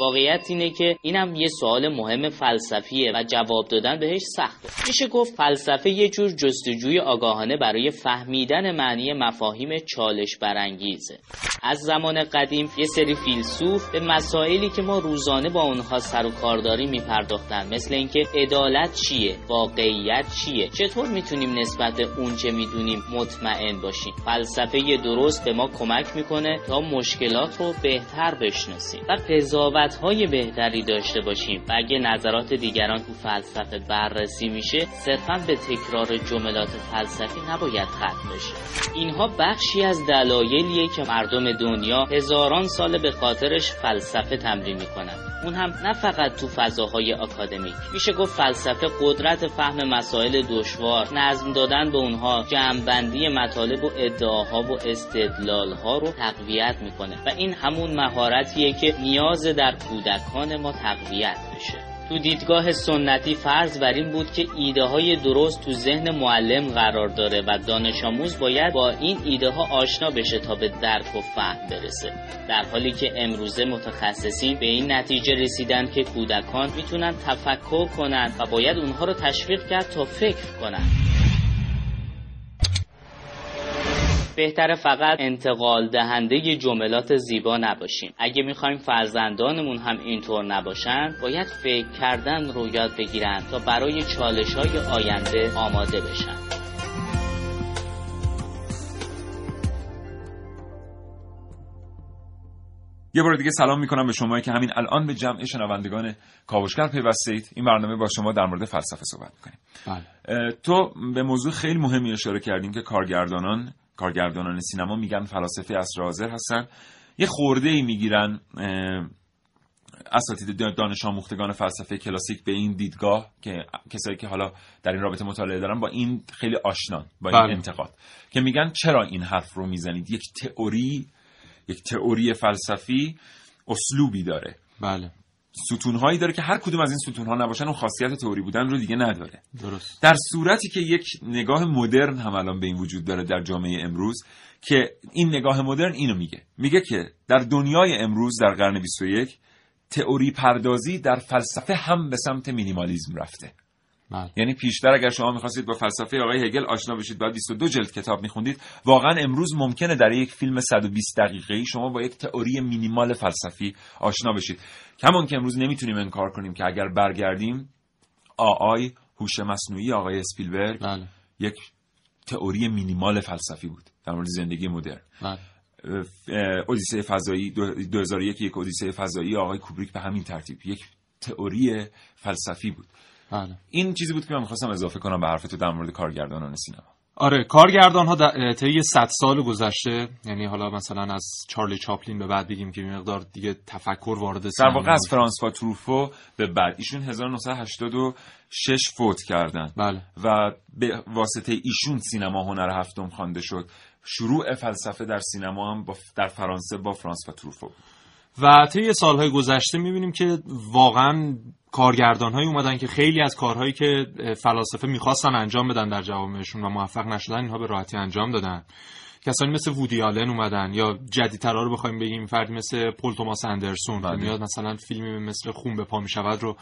واقعیت 0.00 0.46
اینه 0.48 0.70
که 0.70 0.96
اینم 1.02 1.34
یه 1.34 1.48
سوال 1.60 1.88
مهم 1.88 2.28
فلسفیه 2.28 3.12
و 3.14 3.22
جواب 3.22 3.68
دادن 3.68 3.98
بهش 4.00 4.22
سخته. 4.36 4.68
میشه 4.86 5.06
گفت 5.06 5.34
فلسفه 5.34 5.90
یه 5.90 6.08
جور 6.08 6.30
جستجوی 6.30 7.00
آگاهانه 7.00 7.56
برای 7.56 7.90
فهمیدن 7.90 8.76
معنی 8.76 9.12
مفاهیم 9.12 9.78
چالش 9.78 10.38
برانگیزه. 10.42 11.18
از 11.62 11.78
زمان 11.78 12.24
قدیم 12.24 12.70
یه 12.78 12.86
سری 12.86 13.14
فیلسوف 13.14 13.90
به 13.90 14.00
مسائلی 14.00 14.70
که 14.70 14.82
ما 14.82 14.98
روزانه 14.98 15.48
با 15.50 15.62
اونها 15.62 15.98
سر 15.98 16.26
و 16.26 16.30
کار 16.30 16.58
داریم 16.58 16.90
میپرداختن 16.90 17.74
مثل 17.74 17.94
اینکه 17.94 18.22
عدالت 18.34 18.94
چیه؟ 18.94 19.36
واقعیت 19.48 20.24
چیه؟ 20.44 20.68
چطور 20.68 21.08
می‌تونیم 21.08 21.58
نسبت 21.58 21.96
به 21.96 22.08
اونچه 22.18 22.50
می‌دونیم 22.50 23.02
مطمئن 23.12 23.80
باشیم؟ 23.80 24.14
فلسفه 24.24 24.96
درست 25.04 25.44
به 25.44 25.52
ما 25.52 25.68
کمک 25.78 26.06
می‌کنه 26.16 26.60
تا 26.66 26.80
مشکلات 26.80 27.60
رو 27.60 27.74
بهتر 27.82 28.34
بشناسیم 28.34 29.02
و 29.08 29.16
قضاوت 29.28 29.94
های 29.94 30.26
بهتری 30.26 30.82
داشته 30.82 31.20
باشیم. 31.20 31.64
و 31.68 31.72
اگه 31.76 31.98
نظرات 31.98 32.54
دیگران 32.54 32.98
تو 32.98 33.12
فلسفه 33.12 33.78
بررسی 33.88 34.48
میشه 34.48 34.78
صرفا 34.78 35.44
به 35.46 35.56
تکرار 35.56 36.16
جملات 36.16 36.68
فلسفی 36.68 37.40
نباید 37.50 37.88
ختم 37.88 38.28
بشه. 38.34 38.54
اینها 38.94 39.28
بخشی 39.38 39.82
از 39.82 40.06
دلایلیه 40.06 40.88
که 40.96 41.02
مردم 41.02 41.49
دنیا 41.52 42.04
هزاران 42.04 42.66
سال 42.66 42.98
به 42.98 43.10
خاطرش 43.10 43.72
فلسفه 43.72 44.36
تمرین 44.36 44.76
می‌کنن. 44.76 45.14
اون 45.44 45.54
هم 45.54 45.74
نه 45.84 45.92
فقط 45.92 46.40
تو 46.40 46.48
فضاهای 46.48 47.14
آکادمیک. 47.14 47.74
میشه 47.92 48.12
گفت 48.12 48.32
فلسفه 48.32 48.86
قدرت 49.02 49.46
فهم 49.46 49.88
مسائل 49.88 50.42
دشوار 50.50 51.18
نظم 51.18 51.52
دادن 51.52 51.90
به 51.90 51.98
اونها 51.98 52.44
جمعبندی 52.50 53.28
مطالب 53.28 53.84
و 53.84 53.90
ادعاها 53.96 54.62
و 54.62 54.78
استدلالها 54.86 55.98
رو 55.98 56.06
تقویت 56.06 56.76
می‌کنه. 56.82 57.16
و 57.26 57.28
این 57.36 57.54
همون 57.54 57.94
مهارتیه 57.94 58.72
که 58.72 58.94
نیاز 59.00 59.46
در 59.46 59.74
کودکان 59.88 60.56
ما 60.56 60.72
تقویت 60.72 61.36
بشه 61.56 61.89
تو 62.10 62.18
دیدگاه 62.18 62.72
سنتی 62.72 63.34
فرض 63.34 63.78
بر 63.78 63.92
این 63.92 64.10
بود 64.10 64.32
که 64.32 64.46
ایده 64.56 64.84
های 64.84 65.16
درست 65.16 65.64
تو 65.64 65.72
ذهن 65.72 66.14
معلم 66.14 66.68
قرار 66.68 67.08
داره 67.08 67.40
و 67.40 67.58
دانش 67.66 68.04
آموز 68.04 68.38
باید 68.38 68.72
با 68.72 68.90
این 68.90 69.18
ایده 69.24 69.50
ها 69.50 69.66
آشنا 69.70 70.10
بشه 70.10 70.38
تا 70.38 70.54
به 70.54 70.68
درک 70.68 71.16
و 71.16 71.20
فهم 71.20 71.68
برسه. 71.70 72.12
در 72.48 72.64
حالی 72.72 72.92
که 72.92 73.12
امروزه 73.16 73.64
متخصصین 73.64 74.58
به 74.58 74.66
این 74.66 74.92
نتیجه 74.92 75.34
رسیدن 75.34 75.90
که 75.90 76.02
کودکان 76.02 76.70
می‌تونن 76.76 77.14
تفکر 77.26 77.86
کنند 77.86 78.34
و 78.38 78.46
باید 78.50 78.78
اونها 78.78 79.04
رو 79.04 79.12
تشویق 79.12 79.66
کرد 79.66 79.90
تا 79.94 80.04
فکر 80.04 80.52
کنند 80.60 80.90
بهتره 84.40 84.74
فقط 84.74 85.16
انتقال 85.20 85.88
دهنده 85.88 86.56
جملات 86.56 87.16
زیبا 87.16 87.58
نباشیم. 87.58 88.14
اگه 88.18 88.42
می‌خوایم 88.42 88.78
فرزندانمون 88.78 89.78
هم 89.78 89.98
اینطور 89.98 90.44
نباشن 90.44 91.14
باید 91.22 91.46
فکر 91.62 91.88
کردن 92.00 92.52
رو 92.52 92.68
یاد 92.74 92.90
بگیرن 92.98 93.40
تا 93.50 93.58
برای 93.58 94.02
چالش 94.02 94.54
های 94.54 94.78
آینده 94.78 95.58
آماده 95.58 96.00
بشن. 96.00 96.36
یه 103.14 103.22
بار 103.22 103.34
دیگه 103.34 103.50
سلام 103.50 103.80
می‌کنم 103.80 104.06
به 104.06 104.12
شما 104.12 104.40
که 104.40 104.52
همین 104.52 104.70
الان 104.76 105.06
به 105.06 105.14
جمع 105.14 105.44
شنوندگان 105.44 106.14
کاوشگر 106.46 106.88
پیوسته 106.88 107.32
اید 107.32 107.50
این 107.56 107.64
برنامه 107.64 107.96
با 107.96 108.06
شما 108.16 108.32
در 108.32 108.46
مورد 108.46 108.64
فلسفه 108.64 109.02
صحبت 109.04 109.32
می‌کنیم. 109.34 109.58
بله. 109.86 110.52
تو 110.52 110.92
به 111.14 111.22
موضوع 111.22 111.52
خیلی 111.52 111.78
مهمی 111.78 112.12
اشاره 112.12 112.40
کردیم 112.40 112.72
که 112.72 112.82
کارگردانان 112.82 113.72
کارگردانان 114.00 114.60
سینما 114.60 114.96
میگن 114.96 115.24
فلاسفه 115.24 115.74
حاضر 115.98 116.30
هستن. 116.30 116.68
یه 117.18 117.26
خورده 117.26 117.68
ای 117.68 117.82
می‌گیرن 117.82 118.40
اساتید 120.12 120.76
دانش 120.76 121.04
آموختگان 121.04 121.52
فلسفه 121.52 121.98
کلاسیک 121.98 122.44
به 122.44 122.52
این 122.52 122.72
دیدگاه 122.72 123.30
که 123.42 123.64
کسایی 123.90 124.16
که 124.16 124.26
حالا 124.26 124.52
در 124.82 124.92
این 124.92 125.00
رابطه 125.00 125.24
مطالعه 125.24 125.60
دارن 125.60 125.80
با 125.80 125.88
این 125.88 126.24
خیلی 126.32 126.56
آشنان 126.64 127.06
با 127.20 127.30
این 127.30 127.40
بله. 127.42 127.52
انتقاد 127.52 127.94
که 128.30 128.40
میگن 128.40 128.72
چرا 128.82 129.02
این 129.02 129.22
حرف 129.22 129.54
رو 129.54 129.66
می‌زنید؟ 129.66 130.10
یک 130.10 130.22
تئوری 130.42 131.06
یک 131.68 131.82
تئوری 131.82 132.34
فلسفی 132.34 133.18
اسلوبی 133.68 134.22
داره. 134.22 134.56
بله. 134.80 135.10
ستونهایی 135.52 136.18
داره 136.18 136.32
که 136.32 136.42
هر 136.42 136.58
کدوم 136.58 136.80
از 136.80 136.90
این 136.90 136.98
ستونها 136.98 137.34
نباشن 137.34 137.64
اون 137.64 137.74
خاصیت 137.74 138.14
تئوری 138.14 138.42
بودن 138.42 138.68
رو 138.68 138.78
دیگه 138.78 138.96
نداره. 138.96 139.42
درست. 139.62 140.02
در 140.02 140.14
صورتی 140.32 140.68
که 140.68 140.80
یک 140.80 141.06
نگاه 141.22 141.64
مدرن 141.64 142.18
هم 142.18 142.34
الان 142.34 142.60
به 142.60 142.66
این 142.66 142.76
وجود 142.76 143.04
داره 143.04 143.24
در 143.24 143.42
جامعه 143.42 143.84
امروز 143.84 144.22
که 144.60 144.90
این 145.12 145.28
نگاه 145.28 145.62
مدرن 145.62 145.92
اینو 145.92 146.14
میگه. 146.14 146.42
میگه 146.58 146.80
که 146.80 147.10
در 147.28 147.38
دنیای 147.38 147.94
امروز 147.94 148.40
در 148.40 148.54
قرن 148.54 148.80
21 148.80 149.38
تئوری 149.90 150.30
پردازی 150.30 150.98
در 150.98 151.16
فلسفه 151.16 151.74
هم 151.74 152.10
به 152.10 152.16
سمت 152.16 152.48
مینیمالیزم 152.48 153.14
رفته. 153.16 153.52
بله. 154.10 154.30
یعنی 154.36 154.54
پیشتر 154.54 154.88
اگر 154.88 155.10
شما 155.10 155.32
می‌خواستید 155.32 155.66
با 155.66 155.74
فلسفه 155.74 156.18
آقای 156.18 156.46
هگل 156.46 156.64
آشنا 156.64 156.96
بشید 156.96 157.18
بعد 157.18 157.32
22 157.32 157.68
جلد 157.68 157.92
کتاب 157.92 158.22
میخوندید 158.22 158.60
واقعا 158.84 159.14
امروز 159.18 159.54
ممکنه 159.56 159.94
در 159.94 160.12
یک 160.12 160.32
فیلم 160.32 160.60
120 160.60 161.20
دقیقه‌ای 161.20 161.66
شما 161.66 161.88
با 161.88 162.02
یک 162.02 162.12
تئوری 162.18 162.60
مینیمال 162.60 163.14
فلسفی 163.14 163.74
آشنا 164.00 164.32
بشید. 164.32 164.60
کمان 164.98 165.26
که 165.26 165.36
امروز 165.36 165.58
نمی‌تونیم 165.58 165.96
انکار 165.96 166.30
کنیم 166.30 166.54
که 166.54 166.64
اگر 166.64 166.88
برگردیم 166.88 167.68
آی 168.60 168.92
هوش 169.20 169.38
مصنوعی 169.40 169.92
آقای 169.92 170.18
اسپیلبرگ 170.18 170.80
بله. 170.80 171.08
یک 171.40 171.54
تئوری 172.26 172.68
مینیمال 172.68 173.20
فلسفی 173.20 173.68
بود 173.68 173.90
در 174.06 174.12
مورد 174.12 174.26
زندگی 174.28 174.68
مدرن. 174.68 175.00
بله. 175.22 175.38
اودیسه 176.68 177.02
فضایی 177.02 177.50
دو- 177.50 177.74
2001 177.74 178.40
یک 178.40 178.56
اودیسه 178.56 178.90
فضایی 178.90 179.36
آقای 179.36 179.58
کوبریک 179.58 179.92
به 179.92 180.00
همین 180.00 180.24
ترتیب 180.24 180.58
یک 180.64 180.80
تئوری 181.20 181.86
فلسفی 182.14 182.70
بود. 182.70 182.86
بله. 183.32 183.58
این 183.70 183.94
چیزی 183.94 184.12
بود 184.12 184.26
که 184.26 184.34
من 184.34 184.40
می‌خواستم 184.40 184.70
اضافه 184.70 184.98
کنم 184.98 185.20
به 185.20 185.26
حرف 185.26 185.42
تو 185.42 185.56
در 185.56 185.70
مورد 185.70 185.90
کارگردانان 185.90 186.54
سینما. 186.56 186.88
آره 187.16 187.44
کارگردان 187.44 188.06
ها 188.06 188.52
طی 188.52 188.82
100 188.82 189.08
سال 189.20 189.42
گذشته 189.42 190.08
یعنی 190.24 190.44
حالا 190.46 190.70
مثلا 190.70 191.14
از 191.14 191.32
چارلی 191.48 191.78
چاپلین 191.78 192.18
به 192.18 192.26
بعد 192.26 192.48
بگیم 192.48 192.72
که 192.72 192.80
یه 192.80 192.96
مقدار 192.96 193.26
دیگه 193.32 193.54
تفکر 193.66 194.16
وارد 194.20 194.42
در 194.42 194.68
واقع 194.74 194.92
از. 194.92 195.06
فرانسوا 195.10 195.50
تروفو 195.50 196.10
به 196.36 196.46
بعد 196.46 196.74
ایشون 196.78 197.02
1986 197.02 198.88
فوت 198.96 199.22
کردن. 199.22 199.72
بله. 199.76 200.02
و 200.24 200.52
به 200.76 201.02
واسطه 201.06 201.52
ایشون 201.64 201.98
سینما 201.98 202.44
هنر 202.44 202.80
هفتم 202.80 203.08
خوانده 203.08 203.40
شد. 203.40 203.70
شروع 204.04 204.54
فلسفه 204.54 205.04
در 205.04 205.18
سینما 205.18 205.74
هم 205.74 205.84
با 205.84 205.96
در 206.16 206.28
فرانسه 206.28 206.76
با 206.76 206.92
فرانسوا 206.92 207.34
تروفو 207.34 207.66
بود. 207.66 207.76
و 208.42 208.66
طی 208.72 208.92
سالهای 208.92 209.30
گذشته 209.30 209.78
می‌بینیم 209.78 210.12
که 210.12 210.38
واقعا 210.72 211.36
کارگردان 211.72 212.32
هایی 212.32 212.46
اومدن 212.46 212.78
که 212.78 212.86
خیلی 212.86 213.22
از 213.22 213.36
کارهایی 213.36 213.72
که 213.72 214.06
فلاسفه 214.42 214.88
می‌خواستن 214.88 215.34
انجام 215.34 215.68
بدن 215.68 215.88
در 215.88 216.02
جوامعشون 216.02 216.64
و 216.64 216.68
موفق 216.68 217.06
نشدن 217.06 217.36
اینها 217.36 217.58
به 217.58 217.66
راحتی 217.66 217.96
انجام 217.96 218.30
دادن 218.30 218.64
کسانی 219.26 219.52
مثل 219.52 219.70
وودی 219.70 220.02
آلن 220.02 220.28
اومدن 220.28 220.74
یا 220.74 220.98
جدیدترها 221.12 221.62
رو 221.62 221.72
بخوایم 221.72 221.98
بگیم 221.98 222.26
فردی 222.26 222.52
مثل 222.52 222.90
پل 222.90 223.14
توماس 223.14 223.44
اندرسون 223.44 224.00
بله. 224.00 224.16
که 224.16 224.22
میاد 224.22 224.40
مثلا 224.40 224.76
فیلمی 224.76 225.18
مثل 225.18 225.50
خون 225.50 225.76
به 225.76 225.84
پا 225.84 226.00
می‌شود 226.00 226.42
رو 226.42 226.56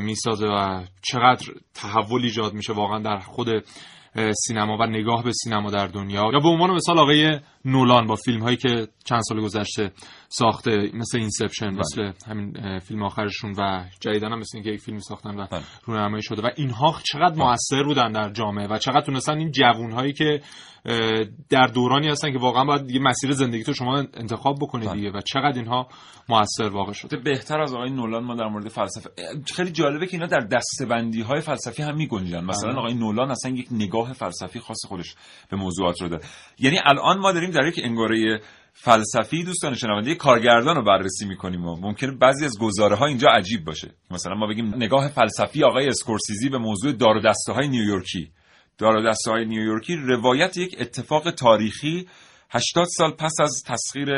می‌سازه 0.00 0.46
و 0.46 0.84
چقدر 1.02 1.46
تحول 1.74 2.22
ایجاد 2.22 2.52
میشه 2.54 2.72
واقعا 2.72 2.98
در 2.98 3.18
خود 3.18 3.48
سینما 4.46 4.76
و 4.80 4.86
نگاه 4.86 5.24
به 5.24 5.32
سینما 5.32 5.70
در 5.70 5.86
دنیا 5.86 6.30
یا 6.32 6.40
به 6.40 6.48
عنوان 6.48 6.70
مثال 6.70 6.98
آقای 6.98 7.40
نولان 7.66 8.06
با 8.06 8.16
فیلم 8.16 8.42
هایی 8.42 8.56
که 8.56 8.88
چند 9.04 9.20
سال 9.28 9.40
گذشته 9.40 9.92
ساخته 10.28 10.90
مثل 10.94 11.18
Inception 11.18 11.70
مثل 11.70 12.12
همین 12.26 12.78
فیلم 12.78 13.02
آخرشون 13.02 13.54
و 13.58 13.84
جدیدن 14.00 14.32
هم 14.32 14.38
مثل 14.38 14.56
اینکه 14.56 14.70
یک 14.70 14.80
فیلم 14.80 14.98
ساختن 14.98 15.40
و 15.40 15.46
بله. 15.46 15.60
رونمایی 15.84 16.22
شده 16.22 16.42
و 16.42 16.50
اینها 16.56 17.00
چقدر 17.12 17.34
موثر 17.36 17.82
بودن 17.82 18.12
در 18.12 18.32
جامعه 18.32 18.66
و 18.66 18.78
چقدر 18.78 19.00
تونستن 19.00 19.38
این 19.38 19.50
جوون 19.50 19.92
هایی 19.92 20.12
که 20.12 20.40
در 21.50 21.66
دورانی 21.66 22.08
هستن 22.08 22.32
که 22.32 22.38
واقعا 22.38 22.64
باید 22.64 22.90
یه 22.90 23.00
مسیر 23.00 23.32
زندگی 23.32 23.62
تو 23.62 23.72
شما 23.72 23.96
انتخاب 24.14 24.56
بکنید 24.60 24.88
بله. 24.88 24.96
دیگه 24.96 25.10
و 25.10 25.20
چقدر 25.20 25.58
اینها 25.58 25.88
موثر 26.28 26.68
واقع 26.68 26.92
شده 26.92 27.16
بهتر 27.16 27.60
از 27.60 27.74
آقای 27.74 27.90
نولان 27.90 28.24
ما 28.24 28.34
در 28.34 28.46
مورد 28.46 28.68
فلسفه 28.68 29.10
خیلی 29.54 29.70
جالبه 29.70 30.06
که 30.06 30.14
اینا 30.14 30.26
در 30.26 30.40
دستبندی 30.40 31.20
های 31.20 31.40
فلسفی 31.40 31.82
هم 31.82 31.96
میگنجن 31.96 32.44
مثلا 32.44 32.70
بله. 32.70 32.78
آقای 32.78 32.94
نولان 32.94 33.30
اصلا 33.30 33.52
یک 33.52 33.68
نگاه 33.70 34.12
فلسفی 34.12 34.60
خاص 34.60 34.86
خودش 34.88 35.14
به 35.50 35.56
موضوعات 35.56 36.02
رو 36.02 36.08
داره 36.08 36.22
یعنی 36.58 36.78
الان 36.84 37.18
ما 37.18 37.32
داریم 37.32 37.50
در 37.56 37.66
یک 37.66 37.80
انگاره 37.82 38.40
فلسفی 38.72 39.44
دوستان 39.44 39.74
شنونده 39.74 40.14
کارگردان 40.14 40.76
رو 40.76 40.82
بررسی 40.82 41.26
می‌کنیم 41.26 41.64
و 41.64 41.76
ممکنه 41.80 42.10
بعضی 42.10 42.44
از 42.44 42.58
گزاره 42.60 42.96
ها 42.96 43.06
اینجا 43.06 43.28
عجیب 43.28 43.64
باشه. 43.64 43.90
مثلا 44.10 44.34
ما 44.34 44.46
بگیم 44.46 44.74
نگاه 44.74 45.08
فلسفی 45.08 45.64
آقای 45.64 45.88
اسکورسیزی 45.88 46.48
به 46.48 46.58
موضوع 46.58 46.92
دار 46.92 47.16
و 47.16 47.20
دسته 47.20 47.52
های 47.52 47.68
نیویورکی. 47.68 48.30
دار 48.78 48.96
و 48.96 49.08
دسته 49.10 49.30
های 49.30 49.44
نیویورکی 49.44 49.96
روایت 49.96 50.56
یک 50.56 50.76
اتفاق 50.80 51.30
تاریخی 51.30 52.08
80 52.50 52.86
سال 52.90 53.10
پس 53.10 53.32
از 53.40 53.62
تسخیر 53.66 54.08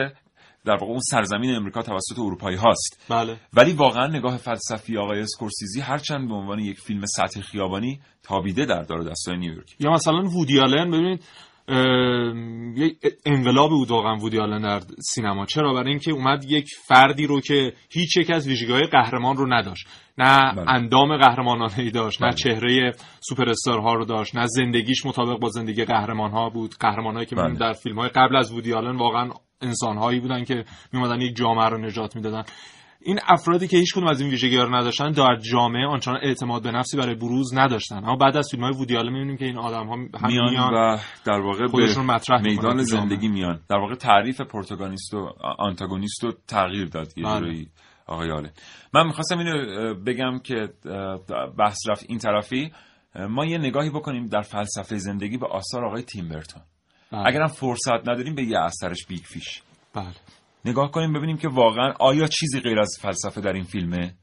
در 0.64 0.74
واقع 0.74 0.86
اون 0.86 1.00
سرزمین 1.10 1.54
امریکا 1.54 1.82
توسط 1.82 2.18
اروپایی 2.18 2.56
هاست. 2.56 3.06
بله. 3.08 3.36
ولی 3.52 3.72
واقعا 3.72 4.06
نگاه 4.06 4.36
فلسفی 4.36 4.96
آقای 4.96 5.20
اسکورسیزی 5.20 5.80
هرچند 5.80 6.28
به 6.28 6.34
عنوان 6.34 6.58
یک 6.58 6.80
فیلم 6.80 7.06
سطح 7.06 7.40
خیابانی 7.40 8.00
تابیده 8.22 8.64
در 8.64 8.82
دار 8.82 9.02
دستای 9.02 9.36
نیویورک 9.36 9.76
یا 9.80 9.90
مثلا 9.90 10.22
وودی 10.22 10.60
آلن 10.60 10.90
ببینید 10.90 11.24
یک 12.76 12.98
انقلاب 13.26 13.70
بود 13.70 13.90
واقعا 13.90 14.16
وودی 14.16 14.38
آلن 14.38 14.62
در 14.62 14.80
سینما 15.00 15.46
چرا 15.46 15.74
برای 15.74 15.90
اینکه 15.90 16.10
اومد 16.12 16.44
یک 16.44 16.68
فردی 16.86 17.26
رو 17.26 17.40
که 17.40 17.72
هیچ 17.90 18.16
یک 18.16 18.30
از 18.30 18.48
ویژگی‌های 18.48 18.82
قهرمان 18.82 19.36
رو 19.36 19.52
نداشت 19.52 19.86
نه 20.18 20.52
بله. 20.52 20.70
اندام 20.70 21.16
قهرمانانه 21.16 21.78
ای 21.78 21.90
داشت 21.90 22.22
نه 22.22 22.28
بله. 22.28 22.36
چهره 22.36 22.92
سوپر 23.20 23.48
استارها 23.48 23.94
رو 23.94 24.04
داشت 24.04 24.36
نه 24.36 24.46
زندگیش 24.46 25.06
مطابق 25.06 25.40
با 25.40 25.48
زندگی 25.48 25.84
قهرمان 25.84 26.30
ها 26.30 26.48
بود 26.48 26.74
قهرمانایی 26.80 27.26
که 27.26 27.36
بله. 27.36 27.54
در 27.54 27.72
فیلم 27.72 27.98
های 27.98 28.08
قبل 28.08 28.36
از 28.36 28.52
وودی 28.52 28.72
آلن 28.72 28.96
واقعا 28.96 29.30
انسانهایی 29.62 30.20
بودن 30.20 30.44
که 30.44 30.64
میومدن 30.92 31.20
یک 31.20 31.36
جامعه 31.36 31.68
رو 31.68 31.78
نجات 31.78 32.16
می‌دادن 32.16 32.42
این 33.08 33.18
افرادی 33.26 33.68
که 33.68 33.76
هیچ 33.76 33.94
کدوم 33.94 34.06
از 34.06 34.20
این 34.20 34.30
ویژگی 34.30 34.56
رو 34.56 34.74
نداشتن 34.74 35.10
در 35.10 35.36
جامعه 35.52 35.86
آنچنان 35.86 36.20
اعتماد 36.22 36.62
به 36.62 36.70
نفسی 36.70 36.96
برای 36.96 37.14
بروز 37.14 37.54
نداشتن. 37.54 37.96
اما 37.96 38.16
بعد 38.16 38.36
از 38.36 38.48
فیلم 38.50 38.64
های 38.64 38.72
وودی 38.72 38.96
آلن 38.96 39.12
می‌بینیم 39.12 39.36
که 39.36 39.44
این 39.44 39.58
آدم 39.58 39.86
ها 39.86 39.94
هم 39.94 40.08
میان, 40.26 40.50
میان 40.50 40.74
و 40.74 40.98
در 41.24 41.40
واقع 41.40 41.66
خودشون 41.66 42.06
به 42.06 42.12
مطرح 42.12 42.42
میدان. 42.42 42.82
زندگی 42.82 43.28
میان. 43.28 43.60
در 43.68 43.76
واقع 43.76 43.94
تعریف 43.94 44.40
پروتاگونیست 44.40 45.14
و 45.14 45.32
آنتاگونیست 45.58 46.24
رو 46.24 46.32
تغییر 46.48 46.88
داد 46.88 47.18
یه 47.18 47.24
بله. 47.24 47.66
آقای 48.06 48.30
آلن. 48.30 48.50
من 48.94 49.06
می‌خواستم 49.06 49.38
اینو 49.38 49.94
بگم 49.94 50.38
که 50.38 50.68
بحث 51.58 51.88
رفت 51.88 52.06
این 52.08 52.18
طرفی. 52.18 52.72
ما 53.28 53.44
یه 53.44 53.58
نگاهی 53.58 53.90
بکنیم 53.90 54.26
در 54.26 54.42
فلسفه 54.42 54.96
زندگی 54.96 55.38
به 55.38 55.46
آثار 55.46 55.84
آقای 55.84 56.02
تیم 56.02 56.25
برتون 56.25 56.62
بله. 57.12 57.26
اگرم 57.26 57.46
فرصت 57.46 58.08
نداریم 58.08 58.34
به 58.34 58.42
یه 58.42 58.58
اثرش 58.58 59.06
Big 59.06 59.22
Fish. 59.22 59.62
بله. 59.94 60.14
نگاه 60.64 60.90
کنیم 60.90 61.12
ببینیم 61.12 61.36
که 61.36 61.48
واقعا 61.48 61.92
آیا 62.00 62.26
چیزی 62.26 62.60
غیر 62.60 62.78
از 62.78 62.98
فلسفه 63.00 63.40
در 63.40 63.52
این 63.52 63.64
فیلمه؟ 63.64 64.14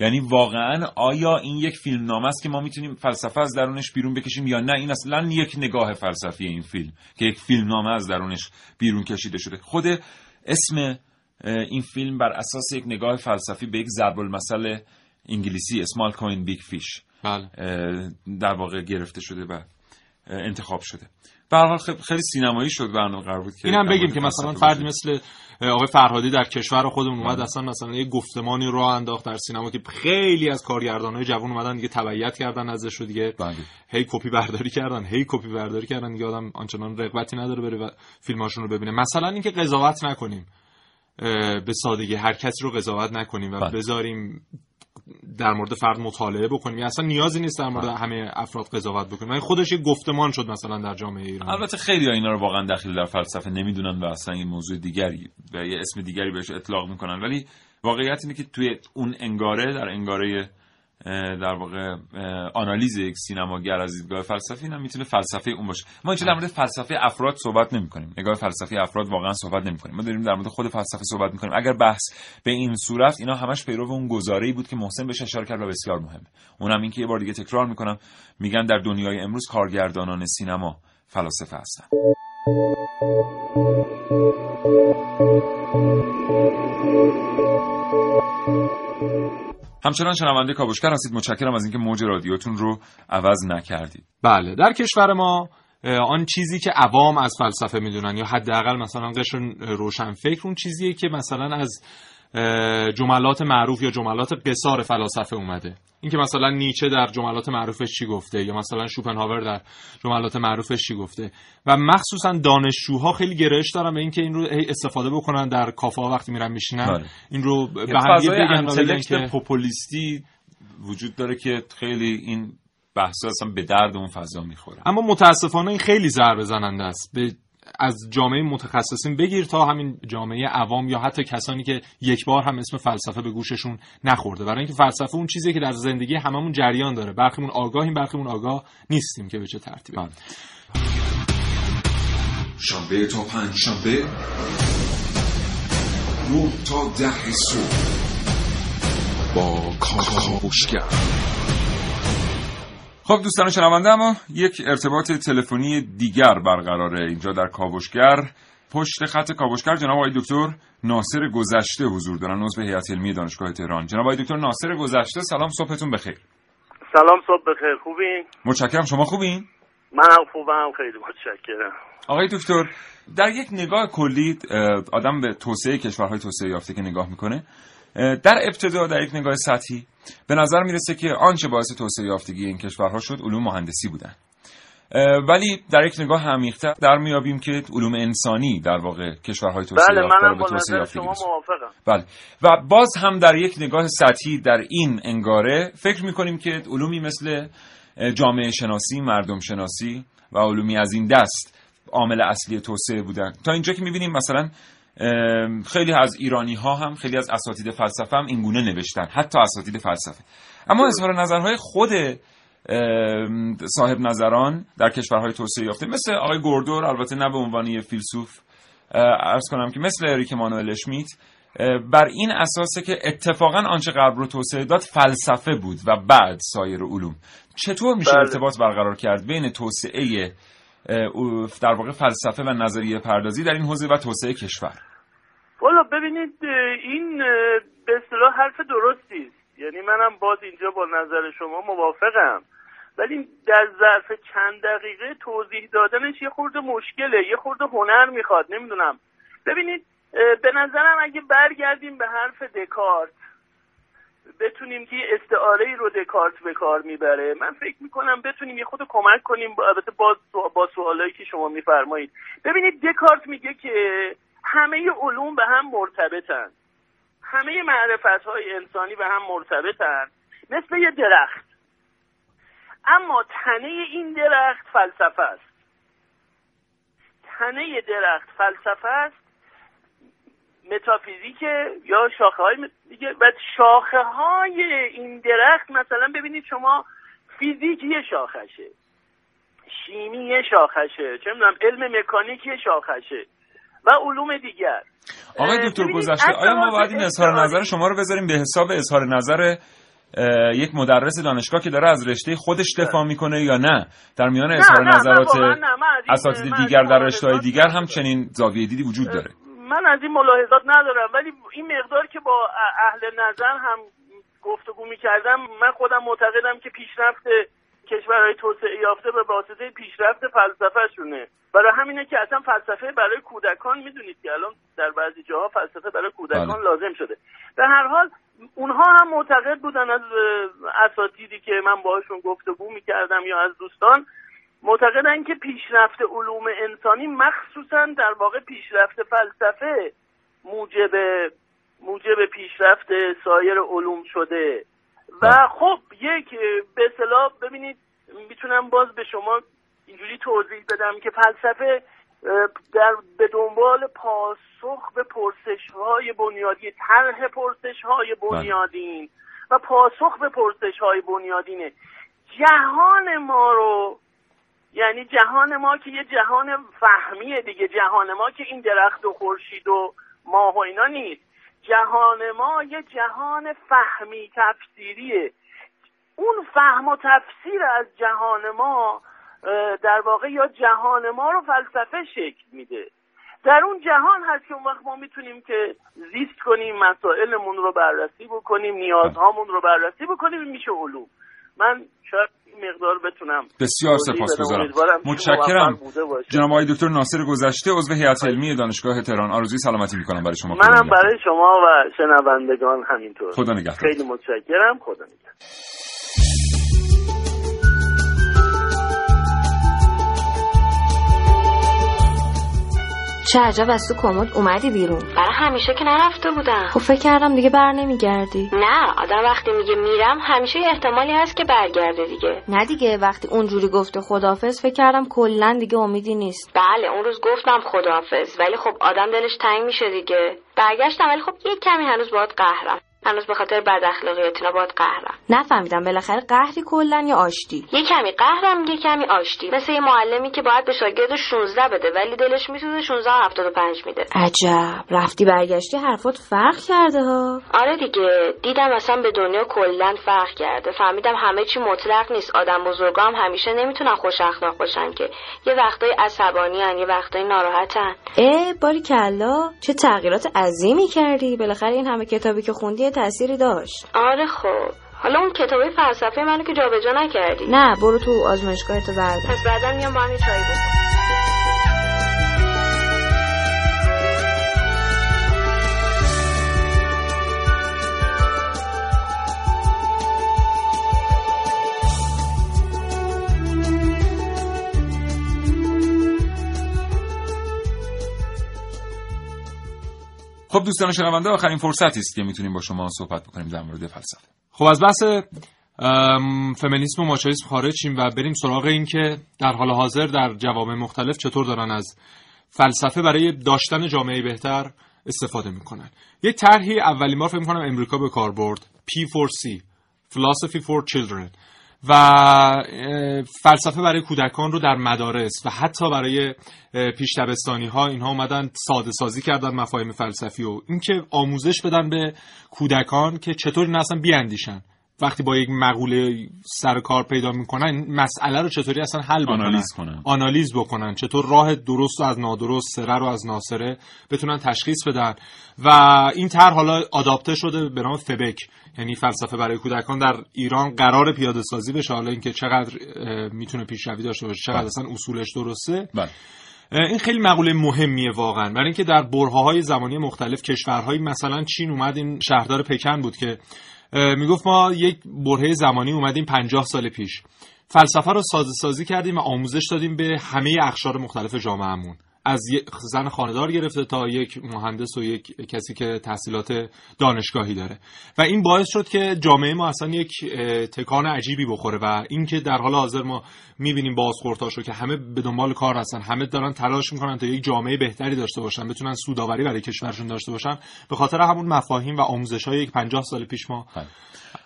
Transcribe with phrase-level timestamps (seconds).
[0.00, 4.46] یعنی واقعا آیا این یک فیلم‌نامه است که ما می‌تونیم فلسفه از درونش بیرون بکشیم
[4.46, 8.50] یا نه؟ این اصلا یک نگاه فلسفی این فیلم که یک فیلم نامه از درونش
[8.78, 9.56] بیرون کشیده شده.
[9.56, 9.84] خود
[10.46, 10.98] اسم
[11.44, 14.78] این فیلم بر اساس یک نگاه فلسفی به یک ضرب المثل
[15.28, 17.48] انگلیسی small queen big fish بله.
[18.40, 19.62] در واقع گرفته شده و
[20.26, 21.06] انتخاب شده.
[21.50, 24.10] به هر حال خ- خیلی سینمایی شد برنامه قرار بود که این هم در بگیم
[24.14, 24.84] که مثلا فردی.
[24.84, 25.18] مثل
[25.60, 27.44] آقای فرهادی در کشور خودمون اومد بله.
[27.44, 31.88] اصلا مثلا یه گفتمانی رو انداخت در سینما که خیلی از کارگردانای جوان اومدن دیگه
[31.88, 33.56] تبعیت کردن ازش رو دیگه بله.
[33.88, 37.90] هی کپی برداری کردن هی کپی برداری کردن دیگه آدم آنچنان رغبتی نداره بره و
[38.20, 40.46] فیلماشون رو ببینه مثلا اینکه قضاوت نکنیم
[41.66, 43.70] به سادگی هر کسی رو قضاوت نکنیم و بله.
[43.70, 44.46] بذاریم
[45.38, 46.84] در مورد فرد مطالعه بکنیم.
[46.84, 47.96] اصلا نیازی نیست در مورد بله.
[47.96, 49.32] همه افراد قضاوت بکنیم.
[49.32, 51.48] این خودش یه گفتمان شد مثلا در جامعه ایران.
[51.48, 55.30] البته خیلی ها اینا رو واقعا دخیل در فلسفه نمی‌دونن و اصلا یه موضوع دیگری
[55.54, 57.20] و یه اسم دیگری بهش اطلاق می‌کنن.
[57.22, 57.46] ولی
[57.84, 60.50] واقعیت اینه که توی اون انگاره در انگاره
[61.40, 61.96] در واقع
[62.54, 65.84] آنالیز یک سینماگر از دیدگاه فلسفی اینا می‌تونه فلسفه اون باشه.
[66.04, 69.78] ما اینجا در مورد فلسفه افراد صحبت نمی کنیم نگاه فلسفی افراد واقعا صحبت نمی
[69.78, 72.00] کنیم ما داریم در مورد خود فلسفه صحبت می کنیم اگر بحث
[72.44, 75.66] به این صورت اینا همش پیرو اون گزاره‌ای بود که محسن بهش اشاره کرد و
[75.66, 76.26] بسیار مهمه.
[76.60, 77.98] اونم این که یه بار دیگه تکرار می‌کنم.
[78.40, 81.84] میگن در دنیای امروز کارگردانان سینما فلاسفه هستن.
[89.84, 91.12] همچنان شنونده کاوشگر هستید.
[91.12, 92.78] متشکرم از اینکه موج رادیوتون رو
[93.10, 94.04] عوض نکردید.
[94.22, 95.48] بله در کشور ما
[95.84, 100.92] آن چیزی که عوام از فلسفه می‌دونن یا حداقل مثلا قشر روشن فکر اون چیزیه
[100.92, 101.82] که مثلا از
[102.96, 105.74] جملات معروف یا جملات قصار فلاسفه اومده.
[106.00, 109.60] این که مثلا نیچه در جملات معروفش چی گفته یا مثلا شوپنهاور در
[110.04, 111.30] جملات معروفش چی گفته.
[111.66, 116.02] و مخصوصا دانشجوها خیلی گرایش دارن به اینکه این رو هی استفاده بکنن در کافه
[116.02, 116.86] وقتی میرن میشینن.
[116.86, 117.04] بله.
[117.30, 117.80] این رو به
[118.22, 120.24] یه هم بگن که پوپولیستی
[120.80, 122.52] وجود داره که خیلی این
[122.94, 124.82] بحث اصلا به درد اون فضا می‌خوره.
[124.86, 127.10] اما متاسفانه این خیلی ضربه زننده است.
[127.14, 127.32] به
[127.78, 132.58] از جامعه متخصصین بگیر تا همین جامعه عوام یا حتی کسانی که یک بار هم
[132.58, 134.44] اسم فلسفه به گوششون نخورده.
[134.44, 137.12] برای اینکه فلسفه اون چیزیه که در زندگی هممون جریان داره.
[137.12, 139.98] برخیمون آگاهیم برخیمون آگاه نیستیم که به چه ترتیبی.
[139.98, 140.08] بله.
[142.60, 144.04] شنبه تا پنج شنبه
[146.30, 147.98] نه تا ده صبح.
[149.34, 150.84] با کاوشگر
[153.08, 158.16] خب دوستان شنونده اما یک ارتباط تلفنی دیگر برقراره اینجا در کاوشگر.
[158.72, 160.48] پشت خط کاوشگر جناب آقای دکتر
[160.84, 163.86] ناصر گذشته حضور دارن عضو هیئت علمی دانشگاه تهران.
[163.86, 166.18] جناب آقای دکتر ناصر گذشته سلام صبحتون بخیر.
[166.92, 167.76] سلام صبح بخیر.
[167.84, 168.84] خوبین متشکرم.
[168.84, 169.44] شما خوبین؟
[169.92, 171.72] منم خوبم خیلی متشکرم.
[172.08, 172.64] آقای دکتر
[173.16, 174.38] در یک نگاه کلی
[174.92, 177.44] آدم به توسعه کشورهای توسعه یافته که نگاه می‌کنه
[177.94, 179.86] در ابتدا در یک نگاه سطحی
[180.26, 184.14] به نظر می‌رسه که آنچه باعث توسعه یافتگی این کشورها شد علوم مهندسی بودن.
[185.28, 190.00] ولی در یک نگاه عمیق‌تر در میابیم که علوم انسانی در واقع کشورهای توسعه بله
[190.00, 191.02] یافته به با توسعه.
[191.02, 191.70] موافقم.
[191.86, 192.04] بله.
[192.42, 197.46] و باز هم در یک نگاه سطحی در این انگاره فکر می‌کنیم که علومی مثل
[198.14, 201.58] جامعه شناسی، مردم شناسی و علومی از این دست
[201.92, 203.32] عامل اصلی توسعه بودن.
[203.44, 204.48] تا اینجا که می‌بینیم مثلا
[205.66, 210.24] خیلی از ایرانی ها هم خیلی از اساتید فلسفه هم اینگونه نوشتن حتی اساتید فلسفه.
[210.70, 211.90] اما اظهار نظرهای خود
[213.76, 218.40] صاحب نظران در کشورهای توسعه یافته مثل آقای گوردور البته نه به عنوان یه فیلسوف
[218.94, 221.06] ارز کنم که مثل اریک مانوئل اشمیت
[221.92, 226.82] بر این اساسه که اتفاقا آنچه غرب رو توسعه داد فلسفه بود و بعد سایر
[226.82, 227.16] علوم.
[227.56, 228.20] چطور میشه بله.
[228.20, 230.32] ارتباط برقرار کرد بین توسعه
[231.60, 234.87] در واقع فلسفه و نظریه پردازی در این حوزه و توسعه کشور؟
[235.60, 236.44] والا ببینید
[236.82, 237.18] این
[237.86, 239.58] به اصطلاح حرف درستی است.
[239.58, 242.42] یعنی منم باز اینجا با نظر شما موافقم.
[242.98, 248.98] ولی در ظرف چند دقیقه توضیح دادنش یه خورده مشکله یه خورده هنر می‌خواد نمی‌دونم.
[249.46, 249.84] ببینید
[250.42, 253.10] به نظرم اگه برگردیم به حرف دکارت
[254.40, 257.34] بتونیم که استعاره رو دکارت به کار می‌بره.
[257.34, 260.16] من فکر می‌کنم بتونیم یه خود کمک کنیم البته با,
[260.54, 262.12] با سوالایی که شما میفرمایید.
[262.44, 266.50] ببینید دکارت میگه که همه علوم به هم مرتبطن.
[267.22, 270.10] همه معرفت های انسانی به هم مرتبطن.
[270.50, 271.44] مثل یه درخت.
[272.86, 275.48] اما تنه این درخت فلسفه است.
[277.22, 279.16] تنه درخت فلسفه است.
[280.70, 281.42] متافیزیک
[281.84, 283.12] یا شاخه های دیگه.
[283.20, 286.84] و شاخه های این درخت مثلا ببینید شما
[287.38, 288.70] فیزیک یه شاخشه.
[289.86, 291.18] شیمی یه شاخشه.
[291.18, 293.26] چه می‌دونم علم مکانیک یه شاخشه.
[293.88, 294.82] و علوم دیگر.
[295.38, 299.06] آقای دکتر گذشته آیا ما باید این اظهار نظر شما رو بذاریم به حساب اظهار
[299.16, 299.56] نظر
[300.54, 304.88] یک مدرس دانشگاه که داره از رشته خودش دفاع می‌کنه یا نه؟ در میان اظهار
[304.88, 305.28] نظرات
[306.08, 309.30] اساتید دیگر در رشته دیگر هم چنین زاویه دیدی وجود داره.
[309.68, 312.48] من از این ملاحظات ندارم ولی این مقدار که با
[312.88, 313.78] اهل نظر هم
[314.42, 317.26] گفتگو می‌کردم من خودم معتقدم که پیشرفت
[317.90, 323.78] کشورهای توسعه یافته به واسطه پیشرفت فلسفه شونه برای همینه که اصلا فلسفه برای کودکان
[323.78, 326.62] می‌دونید که الان در بعضی جاها فلسفه برای کودکان بله.
[326.62, 327.16] لازم شده.
[327.56, 328.10] به هر حال
[328.54, 330.00] اونها هم معتقد بودن از
[330.84, 334.06] اساتیدی که من باهاشون گفتگو می‌کردم یا از دوستان
[334.62, 339.92] معتقدن که پیشرفت علوم انسانی مخصوصا در واقع پیشرفت فلسفه
[340.44, 340.90] موجب
[341.80, 342.88] موجب پیشرفت
[343.24, 344.64] سایر علوم شده.
[345.22, 346.38] و خب یک
[346.74, 347.76] به اصطلاح ببینید
[348.28, 349.40] می‌تونم باز به شما
[349.86, 351.82] اینجوری توضیح بدم که فلسفه
[352.72, 359.08] در به دنبال پاسخ به پرسش های بنیادی طرح پرسش های بنیادین
[359.50, 361.72] و پاسخ به پرسش های بنیادینه.
[362.38, 363.98] جهان ما رو
[364.72, 369.68] یعنی جهان ما که یه جهان فهمیه دیگه جهان ما که این درخت و خورشید
[369.68, 369.94] و
[370.24, 371.22] ماه و اینا نیست.
[371.62, 375.32] جهان ما یه جهان فهمی تفسیریه.
[376.16, 379.02] اون فهم و تفسیر از جهان ما
[379.82, 382.90] در واقع یا جهان ما رو فلسفه شکل میده.
[383.44, 388.26] در اون جهان هست که اون وقت ما می‌تونیم که زیست کنیم مسائلمون رو بررسی
[388.26, 391.06] بکنیم نیازهامون رو بررسی بکنیم میشه علوم.
[391.56, 393.98] من شاید مقدار بتونم بسیار.
[393.98, 395.00] سپاسگزارم.
[395.04, 395.78] متشکرم.
[396.30, 399.30] جناب آقای دکتر ناصر گذشته عضو هیئت علمی دانشگاه تهران.
[399.30, 400.54] آرزوی سلامتی می‌کنم برای شما.
[400.54, 403.32] منم برای شما و شنوندگان همینطور.
[403.32, 403.74] خدا نگهدار.
[403.74, 404.78] خیلی متشکرم.
[404.80, 405.87] خدا نگهدار.
[413.32, 414.98] چه عجب از تو کمد اومدی بیرون.
[415.16, 416.66] برای همیشه که نرفته بودم.
[416.68, 418.50] خب فکر کردم دیگه بر نمیگردی.
[418.52, 422.42] نه آدم وقتی میگه میرم همیشه احتمالی هست که برگرده دیگه.
[422.48, 426.50] نه دیگه وقتی اونجوری گفته خدافظ فکر کردم کلا دیگه امیدی نیست.
[426.54, 430.36] بله اون روز گفتم خداحافظ ولی خب آدم دلش تنگ میشه دیگه.
[430.56, 432.80] برگشتم ولی خب یه کمی هنوز باید قهرم.
[433.08, 435.14] هنوز به خاطر بد اخلاقیاتینا باید قهرم.
[435.30, 437.64] نفهمیدم بالاخره قهری کلا یا آشتی.
[437.72, 439.50] یه کمی قهرم یه کمی آشتی.
[439.50, 443.86] مثل یه معلمی که باید به شاگرد 16 بده ولی دلش میسوزه 16 و 75
[443.86, 444.04] میده.
[444.14, 444.84] عجب.
[444.90, 447.40] رفتی برگشتی حرفات فرق کرده ها.
[447.54, 448.34] آره دیگه.
[448.42, 450.70] دیدم اصلا به دنیا کلا فرق کرده.
[450.78, 452.36] فهمیدم همه چی مطلق نیست.
[452.36, 455.10] آدم بزرگا هم همیشه نمی‌تونن خوش اخلاق باشن که.
[455.46, 461.36] یه وقتای عصبانی هن، یه وقتای ناراحتن اه باری کلا چه تغییرات عظیمی کردی.
[461.36, 463.86] بالاخره این همه کتابی که خوندی تأثیری داشت.
[463.94, 464.70] آره خب.
[465.02, 467.46] حالا اون کتابی فلسفه منو که جابجا نکردی.
[467.46, 469.22] نه برو تو آزمایشگاه تو بردار.
[469.28, 470.87] پس بعدا میام با هم یه چایی بخوریم.
[490.50, 494.28] خب دوستان شنونده آخرین فرصتی است که می‌تونیم با شما صحبت بکنیم در مورد فلسفه.
[494.52, 495.02] خب از بحث
[496.56, 500.74] فمینیسم و ماچویسم خارج شیم و بریم سراغ این که در حال حاضر در جوامع
[500.74, 501.96] مختلف چطور دارن از
[502.50, 504.70] فلسفه برای داشتن جامعه بهتر
[505.06, 505.90] استفاده می‌کنن.
[506.22, 509.60] یک طرحی اولین بار فکر می‌کنم امریکا به کار برد P4C
[510.14, 511.30] Philosophy for Children.
[511.88, 512.62] و
[513.42, 516.34] فلسفه برای کودکان رو در مدارس و حتی برای
[516.98, 522.14] پیش دبستانی ها اینها اومدن ساده سازی کردن مفاهیم فلسفی و اینکه آموزش بدن به
[522.50, 524.62] کودکان که چطور این اصلا بیاندیشن.
[525.02, 529.72] وقتی با یک مقوله سر کار پیدا می‌کنن مسئله رو چطوری اصلا حل بکنن؟ آنالیز
[529.76, 530.00] کنن.
[530.04, 530.94] آنالیز بکنن.
[530.94, 533.78] چطور راه درست رو از نادرست سره رو از ناسره
[534.10, 535.14] بتونن تشخیص بدن.
[535.58, 535.68] و
[536.14, 538.48] این طرح حالا آداپته شده به نام فبک.
[538.78, 541.94] یعنی فلسفه برای کودکان در ایران قرار پیاده سازی بشه.
[541.94, 542.72] حالا اینکه چقدر
[543.32, 544.66] می‌تونه پیشروی داشته باشه چقدر بله.
[544.66, 545.88] اصلا اصولش درسته.
[545.94, 546.10] بله.
[546.72, 548.52] این خیلی مقوله مهمیه واقعا.
[548.52, 553.38] برای اینکه در برهه‌های زمانی مختلف کشورهایی مثلا چین اومد این شهردار پکن بود که
[553.92, 557.22] می‌گفت ما یک برهه زمانی اومدیم 50 سال پیش.
[557.68, 561.96] فلسفه رو ساده سازی کردیم و آموزش دادیم به همه اقشار مختلف جامعهمون.
[562.28, 567.78] از یک زن خاندار گرفته تا یک مهندس و یک کسی که تحصیلات دانشگاهی داره.
[568.18, 570.24] و این باعث شد که جامعه ما اصلا یک
[570.72, 573.22] تکان عجیبی بخوره و اینکه در حال حاضر ما
[573.58, 577.76] می‌بینیم بازخوردهاشو که همه به دنبال کار هستن همه دارن تلاش می‌کنن تا یک جامعه
[577.76, 580.58] بهتری داشته باشن بتونن سودآوری برای کشورشون داشته باشن
[580.90, 583.66] به خاطر همون مفاهیم و آموزش های یک 50 سال پیش ما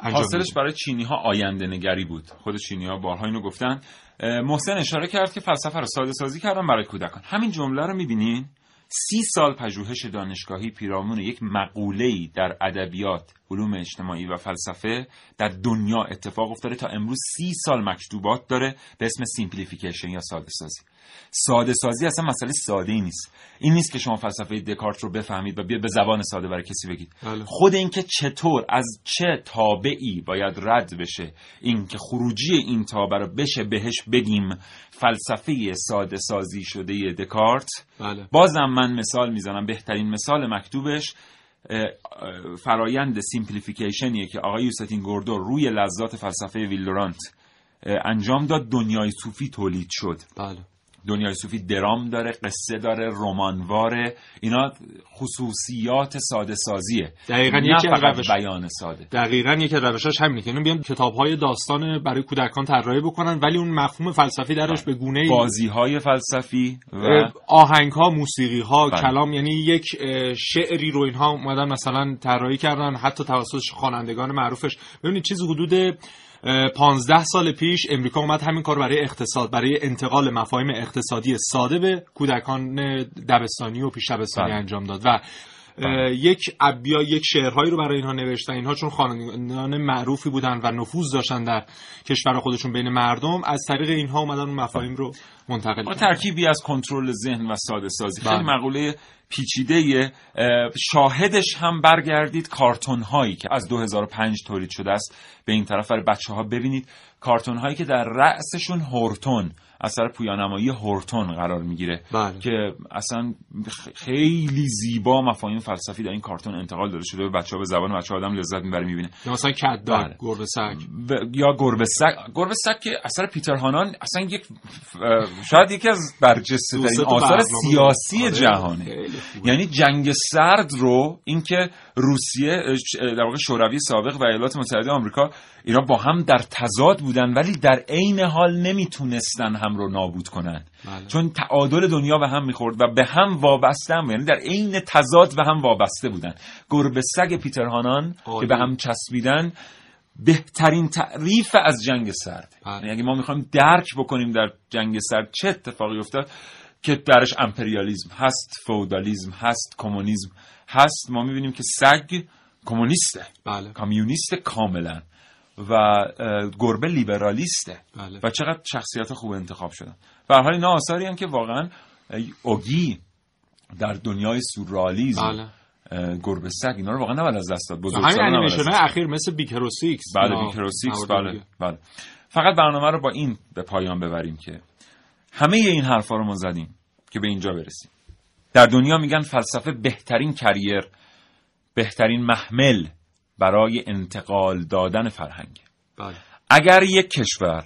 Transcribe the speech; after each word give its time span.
انجام 0.00 0.22
حاصلش. 0.22 0.52
برای 0.56 0.72
چینی 0.72 1.04
ها 1.04 1.16
آینده 1.16 1.66
نگری 1.66 2.04
بود. 2.04 2.30
خود 2.44 2.56
چینی 2.56 2.86
ها 2.86 2.96
بارها 2.96 3.26
اینو 3.26 3.40
گفتن. 3.40 3.80
محسن 4.22 4.72
اشاره 4.72 5.06
کرد 5.06 5.32
که 5.32 5.40
فلسفه 5.40 5.78
رو 5.78 5.86
ساده 5.86 6.12
سازی 6.12 6.40
کردن 6.40 6.66
برای 6.66 6.84
کودکان. 6.84 7.22
همین 7.24 7.50
جمله 7.50 7.86
رو 7.86 7.94
می‌بینین؟ 7.94 8.46
سی 8.88 9.22
سال 9.22 9.54
پژوهش 9.54 10.04
دانشگاهی 10.04 10.70
پیرامون 10.70 11.18
یک 11.18 11.38
مقوله‌ای 11.42 12.30
در 12.34 12.56
ادبیات 12.60 13.30
علوم 13.52 13.74
اجتماعی 13.74 14.26
و 14.26 14.36
فلسفه 14.36 15.06
در 15.38 15.48
دنیا 15.48 16.02
اتفاق 16.02 16.50
افتاده 16.50 16.74
تا 16.74 16.86
امروز 16.86 17.18
سی 17.36 17.52
سال 17.54 17.88
مکتوبات 17.88 18.48
داره 18.48 18.76
به 18.98 19.06
اسم 19.06 19.24
simplification 19.24 20.08
یا 20.08 20.20
ساده 20.20 20.48
سازی 20.50 20.80
ساده 21.30 21.72
سازی 21.72 22.06
اصلا 22.06 22.24
مسئله 22.24 22.52
ساده 22.52 22.92
ای 22.92 23.00
نیست 23.00 23.32
این 23.58 23.72
نیست 23.72 23.92
که 23.92 23.98
شما 23.98 24.16
فلسفه 24.16 24.60
دکارت 24.60 25.00
رو 25.00 25.10
بفهمید 25.10 25.58
و 25.58 25.62
بیاد 25.62 25.82
به 25.82 25.88
زبان 25.88 26.22
ساده 26.22 26.48
برای 26.48 26.62
کسی 26.62 26.88
بگید 26.88 27.12
بله. 27.22 27.44
خود 27.44 27.74
اینکه 27.74 28.02
چطور 28.02 28.64
از 28.68 28.84
چه 29.04 29.42
تابعی 29.44 30.22
باید 30.26 30.54
رد 30.56 30.98
بشه 30.98 31.32
اینکه 31.60 31.98
خروجی 31.98 32.56
این 32.56 32.84
تابع 32.84 33.18
رو 33.18 33.34
بشه 33.34 33.64
بهش 33.64 34.02
بگیم 34.12 34.48
فلسفه 34.90 35.72
ساده 35.74 36.16
سازی 36.16 36.64
شده 36.64 37.12
دکارت 37.18 37.68
بله. 38.00 38.28
بازم 38.32 38.66
من 38.66 38.92
مثال 38.92 39.32
می‌زنم 39.32 39.66
بهترین 39.66 40.10
مثال 40.10 40.54
مکتوبش 40.54 41.14
فرایند 42.64 43.20
simplification 43.20 44.13
یه 44.13 44.26
که 44.26 44.40
آقای 44.40 44.64
یوستین 44.64 45.00
گوردر 45.00 45.38
روی 45.38 45.70
لذات 45.70 46.16
فلسفه 46.16 46.58
ویل 46.58 46.81
دورانت 46.81 47.20
انجام 47.86 48.46
داد 48.46 48.68
دنیای 48.68 49.10
صوفی 49.22 49.48
تولید 49.48 49.88
شد. 49.90 50.20
بله. 50.36 50.58
دنیای 51.08 51.34
صوفی 51.34 51.58
درام 51.58 52.10
داره 52.10 52.32
قصه 52.44 52.78
داره 52.78 53.10
رمانواره. 53.12 54.14
اینا 54.40 54.72
خصوصیات 55.18 56.18
ساده 56.18 56.54
سازیه. 56.54 57.12
دقیقاً 57.28 57.58
نه 57.58 57.66
یکی 57.76 57.88
فقط 57.88 58.16
روش- 58.16 58.30
بیان 58.30 58.68
ساده. 58.68 59.04
دقیقا 59.12 59.52
یکی 59.52 59.76
از 59.76 59.84
روشاش 59.84 60.20
همینه 60.20 60.42
که 60.42 60.50
اینا 60.50 60.62
بیان 60.62 60.78
کتاب‌های 60.82 61.36
داستان 61.36 62.02
برای 62.02 62.22
کودکان 62.22 62.64
طراحی 62.64 63.00
بکنن 63.00 63.38
ولی 63.42 63.58
اون 63.58 63.70
مفهوم 63.70 64.12
فلسفی 64.12 64.54
درش 64.54 64.82
به 64.82 64.94
گونه 64.94 65.28
بازی 65.28 65.66
های 65.66 65.98
فلسفی 65.98 66.78
و 66.92 67.30
آهنگ 67.46 67.92
ها 67.92 68.10
موسیقی 68.10 68.60
ها 68.60 68.88
بله. 68.88 69.00
کلام 69.00 69.32
یعنی 69.32 69.54
یک 69.66 69.84
شعری 70.36 70.90
رو 70.90 71.02
اینها 71.02 71.30
اومدن 71.30 71.72
مثلا 71.72 72.16
طراحی 72.20 72.56
کردن 72.56 72.96
حتی 72.96 73.24
توسط 73.24 73.58
خوانندگان 73.72 74.32
معروفش. 74.32 74.76
ببینید 75.04 75.22
چیزی 75.24 75.44
حدود 75.44 75.98
15 76.42 77.24
سال 77.24 77.52
پیش 77.52 77.86
امریکا 77.90 78.20
اومد 78.20 78.42
همین 78.42 78.62
کار 78.62 78.78
برای 78.78 79.00
اقتصاد 79.00 79.50
برای 79.50 79.78
انتقال 79.82 80.30
مفاهیم 80.30 80.70
اقتصادی 80.70 81.36
ساده 81.38 81.78
به 81.78 82.04
کودکان 82.14 82.74
دبستانی 83.28 83.82
و 83.82 83.90
پیش 83.90 84.10
دبستانی 84.10 84.48
بله. 84.48 84.58
انجام 84.58 84.84
داد 84.84 85.02
و 85.04 85.20
یک 86.12 86.56
ابیا 86.60 87.02
یک 87.02 87.22
شعرهایی 87.24 87.70
رو 87.70 87.76
برای 87.76 87.96
اینها 87.96 88.12
نوشتن. 88.12 88.52
اینها 88.52 88.74
چون 88.74 88.90
خوانندگان 88.90 89.76
معروفی 89.76 90.30
بودن 90.30 90.60
و 90.62 90.72
نفوذ 90.72 91.12
داشتن 91.12 91.44
در 91.44 91.64
کشور 92.04 92.40
خودشون 92.40 92.72
بین 92.72 92.88
مردم 92.88 93.40
از 93.44 93.60
طریق 93.68 93.90
اینها 93.90 94.20
اومدن 94.20 94.40
اون 94.40 94.54
مفاهیم 94.54 94.94
رو 94.94 95.12
منتقل 95.48 95.84
کردن. 95.84 95.98
ترکیبی 95.98 96.46
از 96.46 96.60
کنترل 96.64 97.12
ذهن 97.12 97.50
و 97.50 97.54
ساده 97.56 97.88
سازی. 97.88 98.22
بله. 98.22 98.30
خیلی 98.30 98.44
مقوله 98.44 98.94
پیچیده 99.28 100.12
شاهدش 100.92 101.56
هم 101.56 101.80
برگردید 101.80 102.48
کارتون 102.48 103.02
هایی 103.02 103.36
که 103.36 103.48
از 103.52 103.68
2005 103.68 104.38
تولید 104.46 104.70
شده 104.70 104.90
است. 104.90 105.16
به 105.44 105.52
این 105.52 105.64
طرف 105.64 105.90
برای 105.90 106.02
بچه 106.02 106.32
ها 106.32 106.42
ببینید 106.42 106.88
کارتون 107.20 107.56
هایی 107.56 107.74
که 107.74 107.84
در 107.84 108.04
رأسشون 108.04 108.80
هورتون 108.80 109.52
اثر 109.82 110.08
پویانمایی 110.08 110.68
هورتون 110.68 111.34
قرار 111.34 111.62
می‌گیره 111.62 112.02
بله. 112.12 112.38
که 112.38 112.72
اصلا 112.90 113.34
خیلی 113.94 114.66
زیبا 114.68 115.22
مفاهیم 115.22 115.58
فلسفی 115.58 116.02
در 116.02 116.10
این 116.10 116.20
کارتون 116.20 116.54
انتقال 116.54 116.90
داده 116.90 117.04
شده 117.04 117.22
به 117.22 117.30
بچه 117.38 117.56
ها 117.56 117.58
به 117.58 117.64
زبان 117.64 117.98
بچه 117.98 118.14
آدم 118.14 118.34
لذت 118.34 118.62
می‌بره 118.62 118.86
می‌بینه 118.86 119.10
یا 119.26 119.32
مثلا 119.32 119.50
کت 119.52 119.84
داگ 119.86 120.04
بله. 120.06 120.16
گربه 120.18 120.46
سگ 120.46 120.76
و- 121.10 121.14
یا 121.34 121.56
گربه 121.58 121.84
سگ 121.84 122.14
گربه 122.34 122.54
سگ 122.54 122.80
که 122.82 122.90
اثر 123.04 123.26
پیتر 123.26 123.54
هانان 123.54 123.94
اصلا 124.00 124.22
یک 124.22 124.46
شاید 125.50 125.70
یکی 125.70 125.88
از 125.88 126.14
برجسته 126.20 126.78
ترین 126.78 127.00
آثار 127.06 127.40
سیاسی 127.40 128.22
آره، 128.22 128.30
جهانه. 128.30 129.06
یعنی 129.44 129.66
جنگ 129.66 130.12
سرد 130.12 130.72
رو 130.72 131.20
اینکه 131.24 131.70
روسیه 131.96 132.62
در 133.00 133.22
واقع 133.22 133.36
شوروی 133.36 133.78
سابق 133.78 134.16
و 134.20 134.24
ایالات 134.26 134.56
متحده 134.56 134.90
آمریکا 134.90 135.30
اینا 135.64 135.80
با 135.80 135.96
هم 135.96 136.22
در 136.22 136.38
تضاد 136.38 137.00
بودن 137.00 137.34
ولی 137.34 137.52
در 137.52 137.84
عین 137.88 138.20
حال 138.20 138.56
نمی‌تونستن 138.56 139.56
هم 139.56 139.76
رو 139.76 139.88
نابود 139.88 140.28
کنن 140.28 140.64
بله. 140.84 141.06
چون 141.06 141.30
تعادل 141.30 141.88
دنیا 141.88 142.18
به 142.18 142.28
هم 142.28 142.46
می‌خورد 142.46 142.80
و 142.80 142.94
به 142.94 143.04
هم 143.04 143.36
وابسته 143.36 143.94
هم 143.94 144.10
یعنی 144.10 144.24
در 144.24 144.34
عین 144.34 144.80
تضاد 144.80 145.36
به 145.36 145.44
هم 145.46 145.62
وابسته 145.62 146.08
بودن 146.08 146.34
گربه 146.70 147.00
سگ 147.16 147.36
پیتر 147.36 147.64
هانان 147.64 148.14
عالی. 148.26 148.40
که 148.40 148.46
به 148.46 148.56
هم 148.56 148.76
چسبیدن 148.76 149.52
بهترین 150.16 150.88
تعریف 150.88 151.54
از 151.64 151.84
جنگ 151.84 152.10
سرد 152.10 152.54
بله. 152.66 152.74
یعنی 152.74 152.90
اگه 152.90 153.02
ما 153.02 153.14
می‌خوایم 153.14 153.48
درک 153.52 153.86
بکنیم 153.96 154.32
در 154.32 154.48
جنگ 154.70 154.98
سرد 155.10 155.28
چه 155.32 155.48
اتفاقی 155.48 155.98
افتاد 155.98 156.30
که 156.82 156.96
درش 156.96 157.34
امپریالیزم 157.38 158.10
هست 158.14 158.54
فودالیزم 158.66 159.30
هست 159.30 159.74
کمونیسم 159.78 160.30
هست 160.68 161.10
ما 161.10 161.22
می‌بینیم 161.22 161.52
که 161.52 161.62
سگ 161.62 162.22
کمونیسته 162.66 163.26
بله 163.44 163.72
کامیونیست 163.72 164.34
کاملا 164.34 165.02
و 165.58 166.04
گربه 166.58 166.88
لیبرالیسته 166.88 167.80
بله. 167.96 168.20
و 168.22 168.30
چقدر 168.30 168.60
شخصیت 168.72 169.12
خوب 169.12 169.32
انتخاب 169.32 169.70
شدن 169.70 169.94
هر 170.30 170.42
حال 170.42 170.54
اینا 170.54 170.68
آثاری 170.68 171.06
هم 171.06 171.16
که 171.16 171.26
واقعا 171.26 171.68
اوگی 172.42 172.98
در 173.78 173.92
دنیای 173.92 174.40
سورئالیسم 174.40 175.22
بله. 175.22 176.18
گربه 176.22 176.48
سگ 176.50 176.74
اینا 176.76 176.92
رو 176.92 176.98
واقعا 176.98 177.14
نباید 177.14 177.36
از 177.36 177.52
دست 177.52 177.70
داد 177.70 177.78
همین 177.78 177.98
نباید 177.98 178.20
از 178.20 178.58
انیمیشن. 178.58 178.62
اخیر 178.72 179.06
مثل 179.06 179.34
Big 179.34 179.49
Hero 179.49 179.70
6 179.70 180.04
بله 180.16 180.46
Big 180.46 180.56
Hero 180.56 180.70
6 180.70 181.06
بله. 181.08 181.40
بله 181.60 181.78
فقط 182.28 182.56
برنامه 182.56 182.90
رو 182.90 183.00
با 183.00 183.10
این 183.10 183.38
به 183.54 183.62
پایان 183.62 184.00
ببریم 184.00 184.36
که 184.36 184.60
همه 185.32 185.56
این 185.56 185.84
حرفا 185.84 186.16
رو 186.16 186.24
ما 186.24 186.34
زدیم 186.34 186.74
که 187.10 187.20
به 187.20 187.28
اینجا 187.28 187.52
برسیم 187.52 187.90
در 188.52 188.66
دنیا 188.66 188.98
میگن 188.98 189.20
فلسفه 189.20 189.72
بهترین 189.72 190.32
carrier 190.32 190.88
بهترین 191.74 192.22
محمل 192.22 192.86
برای 193.42 193.84
انتقال 193.86 194.62
دادن 194.64 195.08
فرهنگ. 195.08 195.60
بله. 195.98 196.14
اگر 196.50 196.82
یک 196.82 197.10
کشور 197.10 197.64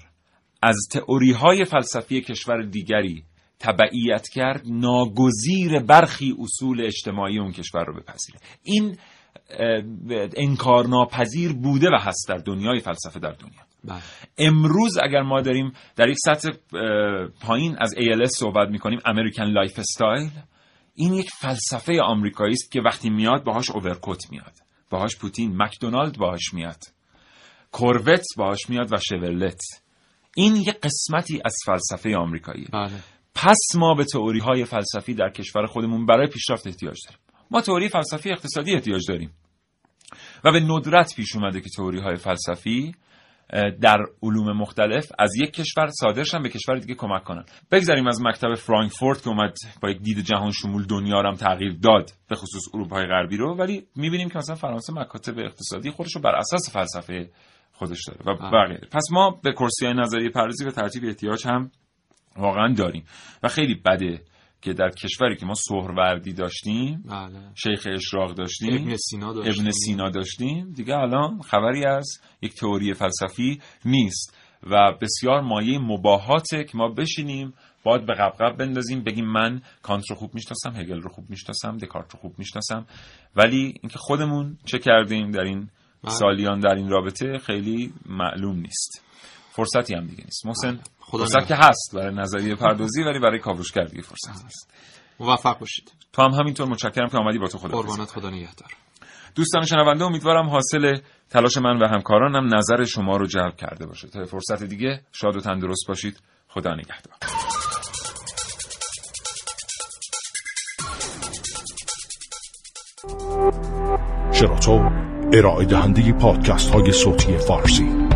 از 0.63 0.77
تئوری 0.93 1.33
های 1.33 1.65
فلسفی 1.65 2.21
کشور 2.21 2.63
دیگری 2.63 3.25
تبعیت 3.61 4.29
کرد 4.29 4.63
ناگزیر 4.67 5.79
برخی 5.79 6.35
اصول 6.39 6.85
اجتماعی 6.85 7.39
اون 7.39 7.53
کشور 7.53 7.85
رو 7.85 7.95
بپذیره. 7.95 8.39
این 8.63 8.97
انکار 10.37 10.87
ناپذیر 10.87 11.53
بوده 11.53 11.89
و 11.89 11.99
هست 12.01 12.29
در 12.29 12.37
دنیای 12.37 12.81
فلسفه 12.81 13.21
در 13.21 13.33
دنیا. 13.33 13.61
بله. 13.85 14.03
امروز 14.39 14.99
اگر 15.03 15.23
ما 15.23 15.41
داریم 15.41 15.73
در 15.97 16.09
یک 16.09 16.17
سطح 16.25 16.49
پایین 17.41 17.77
از 17.79 17.95
ALS 17.95 18.31
صحبت 18.39 18.69
می‌کنیم 18.69 18.99
American 19.05 19.45
lifestyle 19.45 20.31
این 20.95 21.15
یک 21.15 21.31
فلسفه 21.31 22.03
آمریکایی 22.03 22.53
است 22.53 22.73
که 22.73 22.81
وقتی 22.81 23.11
میاد 23.11 23.45
باهاش 23.45 23.71
overcoat 23.71 24.31
میاد. 24.31 24.66
باهاش 24.91 25.17
پوتین 25.17 25.63
مکدونالد 25.63 26.19
باهاش 26.19 26.55
میاد. 26.55 26.83
کوروت 27.73 28.25
باهاش 28.37 28.71
میاد 28.71 28.93
و 28.93 28.97
شولت. 29.09 29.61
این 30.37 30.57
یک 30.57 30.81
قسمتی 30.81 31.41
از 31.45 31.55
فلسفه 31.67 32.17
آمریکایی 32.17 32.67
بله. 32.73 32.93
پس 33.35 33.59
ما 33.75 33.95
به 33.95 34.05
تئوری 34.05 34.39
های 34.39 34.65
فلسفی 34.65 35.15
در 35.15 35.31
کشور 35.31 35.67
خودمون 35.67 36.07
برای 36.07 36.27
پیشرفت 36.27 36.67
احتیاج 36.67 36.97
داریم. 37.07 37.21
ما 37.51 37.61
تئوری 37.61 37.89
فلسفی 37.89 38.31
اقتصادی 38.31 38.75
احتیاج 38.75 39.03
داریم. 39.09 39.31
و 40.45 40.53
به 40.53 40.61
ندرت 40.61 41.17
پیش 41.17 41.37
اومده 41.37 41.61
که 41.61 41.71
تئوری 41.77 42.01
های 42.01 42.17
فلسفی 42.17 42.95
در 43.81 43.99
علوم 44.23 44.57
مختلف 44.57 45.13
از 45.19 45.31
یک 45.37 45.53
کشور 45.53 45.91
صادرشن 46.01 46.43
به 46.43 46.49
کشور 46.49 46.79
دیگه 46.79 46.95
کمک 46.95 47.25
کنن. 47.25 47.45
بگذاریم 47.71 48.07
از 48.07 48.23
مکتب 48.23 48.55
فرانکفورت 48.55 49.23
که 49.23 49.29
اومد 49.29 49.55
با 49.83 49.91
یک 49.91 49.99
دید 49.99 50.19
جهان 50.19 50.51
شمول 50.51 50.87
دنیا 50.87 51.21
رو 51.21 51.29
هم 51.29 51.35
تغییر 51.35 51.77
داد 51.83 52.11
به 52.29 52.37
خصوص 52.37 52.63
اروپای 52.75 53.07
غربی 53.07 53.37
رو 53.37 53.57
ولی 53.57 53.87
می‌بینیم 53.97 54.29
که 54.29 54.39
مثلا 54.39 54.55
فرانسه 54.55 54.93
مکاتب 54.93 55.39
اقتصادی 55.39 55.91
خودش 55.91 56.15
رو 56.17 56.21
بر 56.21 56.35
اساس 56.35 56.73
فلسفه 56.73 57.31
خودش 57.73 57.99
داره. 58.09 58.21
و 58.27 58.51
بقیه. 58.51 58.81
پس 58.93 59.09
ما 59.13 59.41
به 59.43 59.53
کرسی 59.53 59.87
های 59.87 59.95
نظریه 59.95 60.31
پردازی 60.31 60.65
و 60.65 60.71
ترتیب 60.71 61.05
احتیاج 61.05 61.47
هم 61.47 61.71
واقعا 62.37 62.75
داریم. 62.75 63.05
و 63.43 63.49
خیلی 63.49 63.75
بده 63.75 64.21
که 64.67 64.73
در 64.73 64.91
کشوری 64.91 65.37
که 65.37 65.47
ما 65.47 65.55
سهروردی 65.55 66.33
داشتیم 66.33 67.05
بله. 67.11 67.41
شیخ 67.55 67.87
اشراق 67.91 68.35
داشتیم 68.35 68.75
ابن 68.75 68.97
سینا 68.97 69.33
داشتیم. 69.33 69.63
ابن 69.63 69.71
سینا 69.71 70.11
داشتیم 70.11 70.73
دیگه 70.73 70.97
الان 70.97 71.43
خبری 71.43 71.85
از 71.85 72.21
یک 72.43 72.55
تئوری 72.55 72.95
فلسفی 72.95 73.61
نیست 73.85 74.37
و 74.71 74.93
بسیار 75.01 75.41
مایه 75.41 75.79
مباهاته 75.79 76.65
که 76.65 76.79
ما 76.79 76.89
بشینیم 76.89 77.55
باید 77.85 78.07
به 78.07 78.15
قبقب 78.15 78.57
بندازیم 78.57 79.05
بگیم 79.05 79.25
من 79.25 79.63
کانت 79.83 80.11
رو 80.11 80.17
خوب 80.17 80.35
می‌شناسم 80.35 80.81
هگل 80.81 81.01
رو 81.01 81.11
خوب 81.11 81.31
می‌شناسم 81.31 81.77
دکارت 81.77 82.13
رو 82.13 82.21
خوب 82.21 82.39
می‌شناسم 82.39 82.87
ولی 83.37 83.75
اینکه 83.83 83.99
خودمون 83.99 84.59
چه 84.65 84.79
کردیم 84.79 85.31
در 85.31 85.41
این 85.41 85.69
سالیان 86.09 86.61
در 86.61 86.75
این 86.75 86.89
رابطه 86.89 87.39
خیلی 87.39 87.93
معلوم 88.07 88.57
نیست 88.57 89.06
فرصتی 89.57 89.95
هم 89.95 90.07
دیگه 90.07 90.25
نیست. 90.25 90.47
محسن 90.47 90.81
فرصت 91.11 91.47
که 91.47 91.55
هست 91.55 91.95
برای 91.95 92.15
نظریه 92.15 92.55
پردازی 92.55 93.03
ولی 93.03 93.19
برای 93.19 93.39
کاوشگر 93.39 93.85
دیگه 93.85 94.03
فرصت 94.03 94.45
نیست. 94.45 94.71
موفق 95.21 95.59
باشید. 95.59 95.93
تو 96.13 96.23
هم 96.23 96.31
همینطور 96.31 96.69
متشکرم 96.69 97.09
که 97.09 97.19
آمدی 97.19 97.39
با 97.39 97.49
تو 97.49 97.59
خدا 97.59 97.69
قربانت 97.69 98.09
خدا 98.09 98.31
نگهدار. 98.31 98.69
دوستان 99.35 99.65
شنونده 99.65 100.05
امیدوارم 100.05 100.49
حاصل 100.49 100.99
تلاش 101.31 101.57
من 101.57 101.79
و 101.79 101.89
همکارانم 101.89 102.55
نظر 102.55 102.85
شما 102.85 103.17
رو 103.17 103.27
جلب 103.27 103.57
کرده 103.57 103.87
باشه. 103.87 104.09
تا 104.09 104.25
فرصت 104.25 104.63
دیگه 104.63 105.01
شاد 105.13 105.37
و 105.37 105.41
تندرست 105.41 105.85
باشید. 105.89 106.19
خدا 106.49 106.75
نگهدار. 106.75 107.17
شراطو 114.33 114.91
ارائه 115.33 115.65
دهنده 115.65 116.13
پادکست 116.13 116.71
های 116.71 116.93
صوتی 116.93 117.39
فارسی. 117.39 118.07